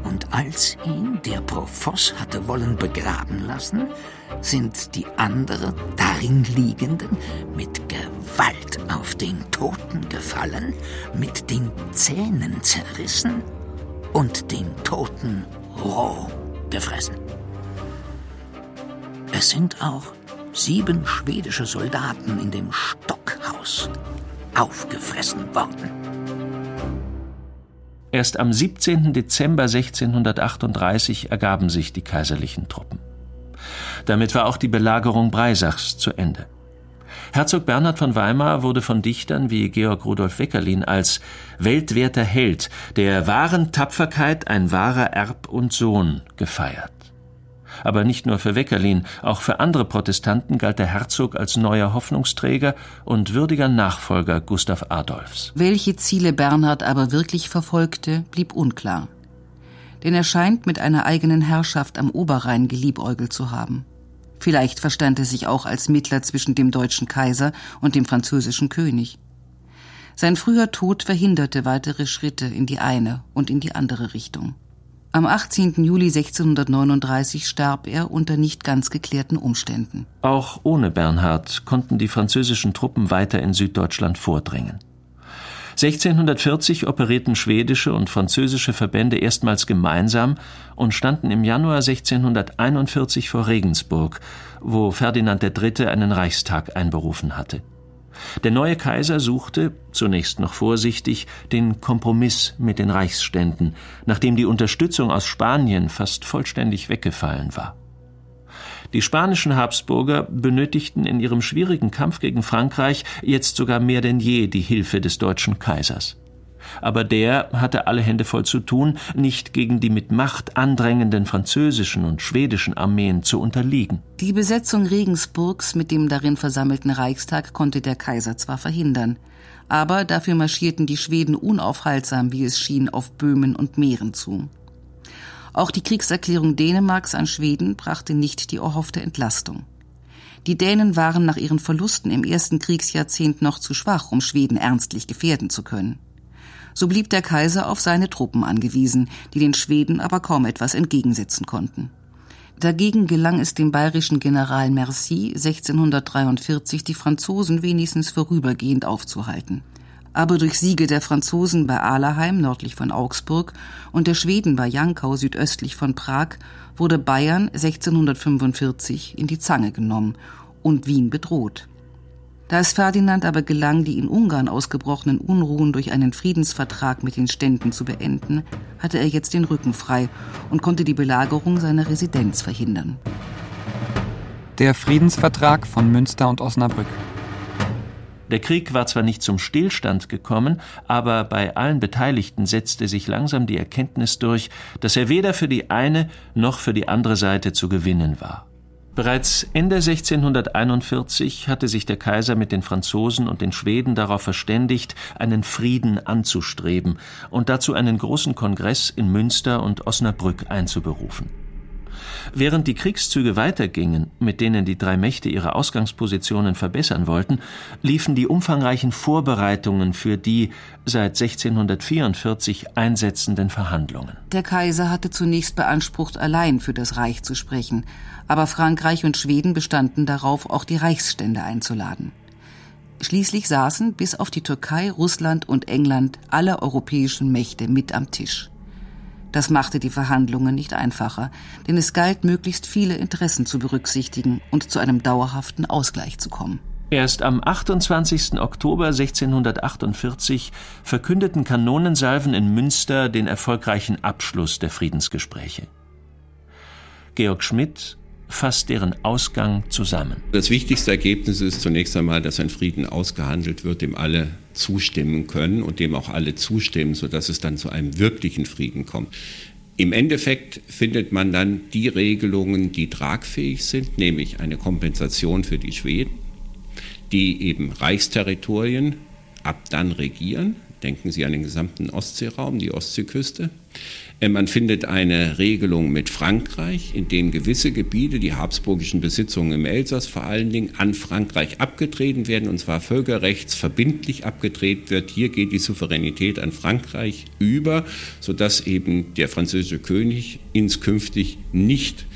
[0.05, 3.89] Und als ihn der Profoss hatte wollen begraben lassen,
[4.41, 7.17] sind die anderen darin liegenden
[7.57, 10.75] mit Gewalt auf den Toten gefallen,
[11.15, 13.43] mit den Zähnen zerrissen
[14.13, 15.45] und den Toten
[15.83, 16.29] roh
[16.71, 17.17] gefressen.
[19.33, 20.13] Es sind auch
[20.53, 23.91] sieben schwedische Soldaten in dem Stockhaus
[24.55, 26.14] aufgefressen worden.
[28.15, 29.13] Erst am 17.
[29.13, 33.01] Dezember 1638 ergaben sich die kaiserlichen Truppen.
[34.05, 36.47] Damit war auch die Belagerung Breisachs zu Ende.
[37.33, 41.19] Herzog Bernhard von Weimar wurde von Dichtern wie Georg Rudolf Weckerlin als
[41.59, 46.94] weltwerter Held, der wahren Tapferkeit ein wahrer Erb und Sohn gefeiert.
[47.83, 52.75] Aber nicht nur für Weckerlin, auch für andere Protestanten galt der Herzog als neuer Hoffnungsträger
[53.05, 55.53] und würdiger Nachfolger Gustav Adolfs.
[55.55, 59.09] Welche Ziele Bernhard aber wirklich verfolgte, blieb unklar.
[60.03, 63.85] Denn er scheint mit einer eigenen Herrschaft am Oberrhein geliebäugelt zu haben.
[64.39, 69.19] Vielleicht verstand er sich auch als Mittler zwischen dem deutschen Kaiser und dem französischen König.
[70.17, 74.55] Sein früher Tod verhinderte weitere Schritte in die eine und in die andere Richtung.
[75.15, 75.85] Am 18.
[75.85, 80.07] Juli 1639 starb er unter nicht ganz geklärten Umständen.
[80.23, 84.81] Auch ohne Bernhard konnten die französischen Truppen weiter in Süddeutschland vordringen.
[85.81, 90.35] 1640 operierten schwedische und französische Verbände erstmals gemeinsam
[90.75, 94.19] und standen im Januar 1641 vor Regensburg,
[94.61, 95.87] wo Ferdinand III.
[95.87, 97.63] einen Reichstag einberufen hatte.
[98.43, 103.75] Der neue Kaiser suchte, zunächst noch vorsichtig, den Kompromiss mit den Reichsständen,
[104.07, 107.77] nachdem die Unterstützung aus Spanien fast vollständig weggefallen war.
[108.93, 114.47] Die spanischen Habsburger benötigten in ihrem schwierigen Kampf gegen Frankreich jetzt sogar mehr denn je
[114.47, 116.17] die Hilfe des deutschen Kaisers
[116.81, 122.05] aber der hatte alle Hände voll zu tun, nicht gegen die mit Macht andrängenden französischen
[122.05, 124.03] und schwedischen Armeen zu unterliegen.
[124.21, 129.17] Die Besetzung Regensburgs mit dem darin versammelten Reichstag konnte der Kaiser zwar verhindern,
[129.69, 134.49] aber dafür marschierten die Schweden unaufhaltsam, wie es schien, auf Böhmen und Mähren zu.
[135.53, 139.65] Auch die Kriegserklärung Dänemarks an Schweden brachte nicht die erhoffte Entlastung.
[140.47, 145.07] Die Dänen waren nach ihren Verlusten im ersten Kriegsjahrzehnt noch zu schwach, um Schweden ernstlich
[145.07, 145.99] gefährden zu können.
[146.75, 151.47] So blieb der Kaiser auf seine Truppen angewiesen, die den Schweden aber kaum etwas entgegensetzen
[151.47, 151.91] konnten.
[152.59, 159.63] Dagegen gelang es dem bayerischen General Mercy 1643, die Franzosen wenigstens vorübergehend aufzuhalten.
[160.13, 163.53] Aber durch Siege der Franzosen bei Ahleheim nördlich von Augsburg
[163.91, 166.39] und der Schweden bei Jankau südöstlich von Prag
[166.77, 170.15] wurde Bayern 1645 in die Zange genommen
[170.63, 171.69] und Wien bedroht.
[172.49, 177.27] Da es Ferdinand aber gelang, die in Ungarn ausgebrochenen Unruhen durch einen Friedensvertrag mit den
[177.27, 178.45] Ständen zu beenden,
[178.79, 180.09] hatte er jetzt den Rücken frei
[180.51, 182.99] und konnte die Belagerung seiner Residenz verhindern.
[184.59, 186.87] Der Friedensvertrag von Münster und Osnabrück.
[188.31, 193.47] Der Krieg war zwar nicht zum Stillstand gekommen, aber bei allen Beteiligten setzte sich langsam
[193.47, 197.69] die Erkenntnis durch, dass er weder für die eine noch für die andere Seite zu
[197.69, 198.47] gewinnen war.
[198.95, 204.95] Bereits Ende 1641 hatte sich der Kaiser mit den Franzosen und den Schweden darauf verständigt,
[205.17, 206.99] einen Frieden anzustreben
[207.31, 211.44] und dazu einen großen Kongress in Münster und Osnabrück einzuberufen.
[212.33, 217.41] Während die Kriegszüge weitergingen, mit denen die drei Mächte ihre Ausgangspositionen verbessern wollten,
[217.83, 220.51] liefen die umfangreichen Vorbereitungen für die
[220.87, 224.17] seit 1644 einsetzenden Verhandlungen.
[224.33, 227.85] Der Kaiser hatte zunächst beansprucht, allein für das Reich zu sprechen,
[228.27, 232.13] aber Frankreich und Schweden bestanden darauf, auch die Reichsstände einzuladen.
[233.01, 238.51] Schließlich saßen bis auf die Türkei, Russland und England alle europäischen Mächte mit am Tisch.
[239.35, 241.33] Das machte die Verhandlungen nicht einfacher,
[241.67, 246.61] denn es galt, möglichst viele Interessen zu berücksichtigen und zu einem dauerhaften Ausgleich zu kommen.
[246.91, 248.39] Erst am 28.
[248.39, 250.53] Oktober 1648
[250.85, 255.67] verkündeten Kanonensalven in Münster den erfolgreichen Abschluss der Friedensgespräche.
[257.17, 257.97] Georg Schmidt
[258.29, 260.23] fasst deren Ausgang zusammen.
[260.31, 265.63] Das wichtigste Ergebnis ist zunächst einmal, dass ein Frieden ausgehandelt wird, dem alle zustimmen können
[265.63, 269.15] und dem auch alle zustimmen, sodass es dann zu einem wirklichen Frieden kommt.
[269.77, 275.73] Im Endeffekt findet man dann die Regelungen, die tragfähig sind, nämlich eine Kompensation für die
[275.73, 276.13] Schweden,
[277.11, 278.97] die eben Reichsterritorien
[279.43, 280.57] ab dann regieren.
[280.85, 283.51] Denken Sie an den gesamten Ostseeraum, die Ostseeküste.
[284.25, 289.67] Äh, man findet eine Regelung mit Frankreich, in dem gewisse Gebiete, die habsburgischen Besitzungen im
[289.67, 295.11] Elsass vor allen Dingen, an Frankreich abgetreten werden, und zwar völkerrechtsverbindlich abgetreten wird.
[295.11, 297.85] Hier geht die Souveränität an Frankreich über,
[298.21, 302.07] sodass eben der französische König inskünftig nicht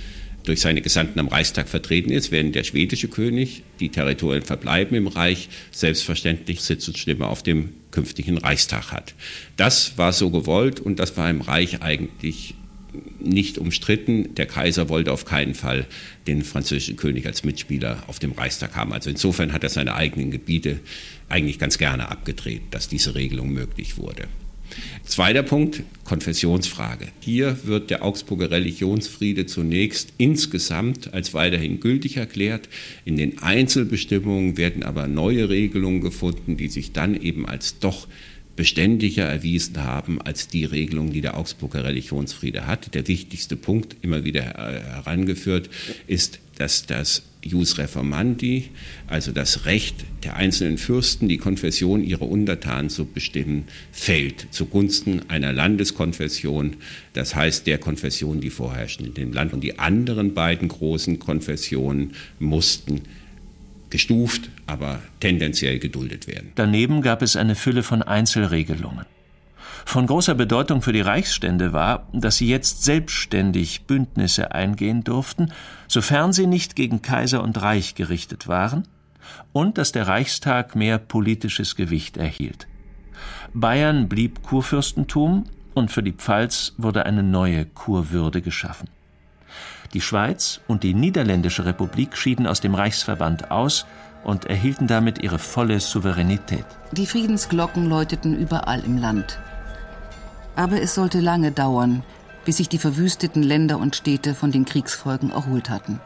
[0.49, 5.07] durch seine Gesandten am Reichstag vertreten ist, während der schwedische König, die Territorien verbleiben im
[5.07, 9.15] Reich, selbstverständlich Sitz und Stimme auf dem künftigen Reichstag hat.
[9.57, 12.55] Das war so gewollt und das war im Reich eigentlich
[13.21, 14.35] nicht umstritten.
[14.35, 15.87] Der Kaiser wollte auf keinen Fall
[16.27, 18.93] den französischen König als Mitspieler auf dem Reichstag haben.
[18.93, 20.81] Also insofern hat er seine eigenen Gebiete
[21.29, 24.29] eigentlich ganz gerne abgedreht, dass diese Regelung möglich wurde.
[25.05, 27.09] Zweiter Punkt, Konfessionsfrage.
[27.21, 32.69] Hier wird der Augsburger Religionsfriede zunächst insgesamt als weiterhin gültig erklärt.
[33.05, 38.09] In den Einzelbestimmungen werden aber neue Regelungen gefunden, die sich dann eben als doch
[38.59, 42.93] beständiger erwiesen haben als die Regelung, die der Augsburger Religionsfriede hat.
[42.93, 45.71] Der wichtigste Punkt, immer wieder herangeführt,
[46.09, 48.71] ist, dass das Jus Reformandi,
[49.07, 55.53] also das Recht der einzelnen Fürsten, die Konfession ihrer Untertanen zu bestimmen, fällt zugunsten einer
[55.53, 56.77] Landeskonfession,
[57.13, 59.53] das heißt der Konfession, die vorherrschten in dem Land.
[59.53, 63.03] Und die anderen beiden großen Konfessionen mussten
[63.91, 66.53] gestuft, aber tendenziell geduldet werden.
[66.57, 69.07] Daneben gab es eine Fülle von Einzelregelungen.
[69.85, 75.53] Von großer Bedeutung für die Reichsstände war, dass sie jetzt selbstständig Bündnisse eingehen durften,
[75.87, 78.87] sofern sie nicht gegen Kaiser und Reich gerichtet waren,
[79.53, 82.67] und dass der Reichstag mehr politisches Gewicht erhielt.
[83.53, 88.89] Bayern blieb Kurfürstentum und für die Pfalz wurde eine neue Kurwürde geschaffen.
[89.95, 93.87] Die Schweiz und die Niederländische Republik schieden aus dem Reichsverband aus
[94.23, 96.67] und erhielten damit ihre volle Souveränität.
[96.93, 99.39] Die Friedensglocken läuteten überall im Land.
[100.59, 102.03] Aber es sollte lange dauern,
[102.45, 106.01] bis sich die verwüsteten Länder und Städte von den Kriegsfolgen erholt hatten.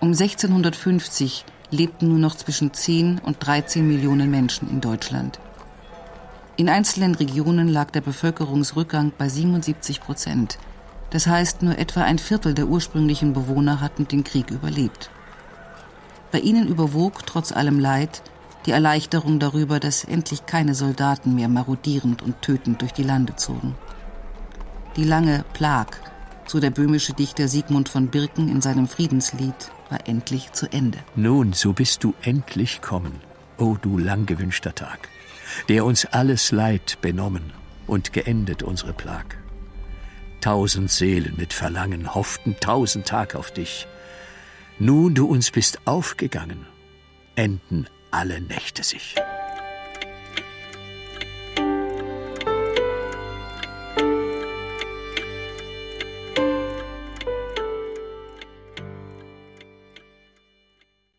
[0.00, 5.40] Um 1650 lebten nur noch zwischen 10 und 13 Millionen Menschen in Deutschland.
[6.56, 10.56] In einzelnen Regionen lag der Bevölkerungsrückgang bei 77 Prozent.
[11.10, 15.10] Das heißt, nur etwa ein Viertel der ursprünglichen Bewohner hatten den Krieg überlebt.
[16.32, 18.22] Bei ihnen überwog trotz allem Leid
[18.66, 23.74] die Erleichterung darüber, dass endlich keine Soldaten mehr marodierend und tötend durch die Lande zogen.
[24.96, 26.00] Die lange Plag,
[26.46, 29.54] so der böhmische Dichter Sigmund von Birken in seinem Friedenslied,
[29.90, 30.98] war endlich zu Ende.
[31.14, 33.20] Nun, so bist du endlich kommen,
[33.58, 35.08] o oh, du lang gewünschter Tag,
[35.68, 37.52] der uns alles Leid benommen
[37.86, 39.38] und geendet unsere Plag.
[40.40, 43.86] Tausend Seelen mit Verlangen hofften tausend Tag auf dich.
[44.78, 46.66] Nun du uns bist aufgegangen,
[47.34, 49.16] enden alle Nächte sich.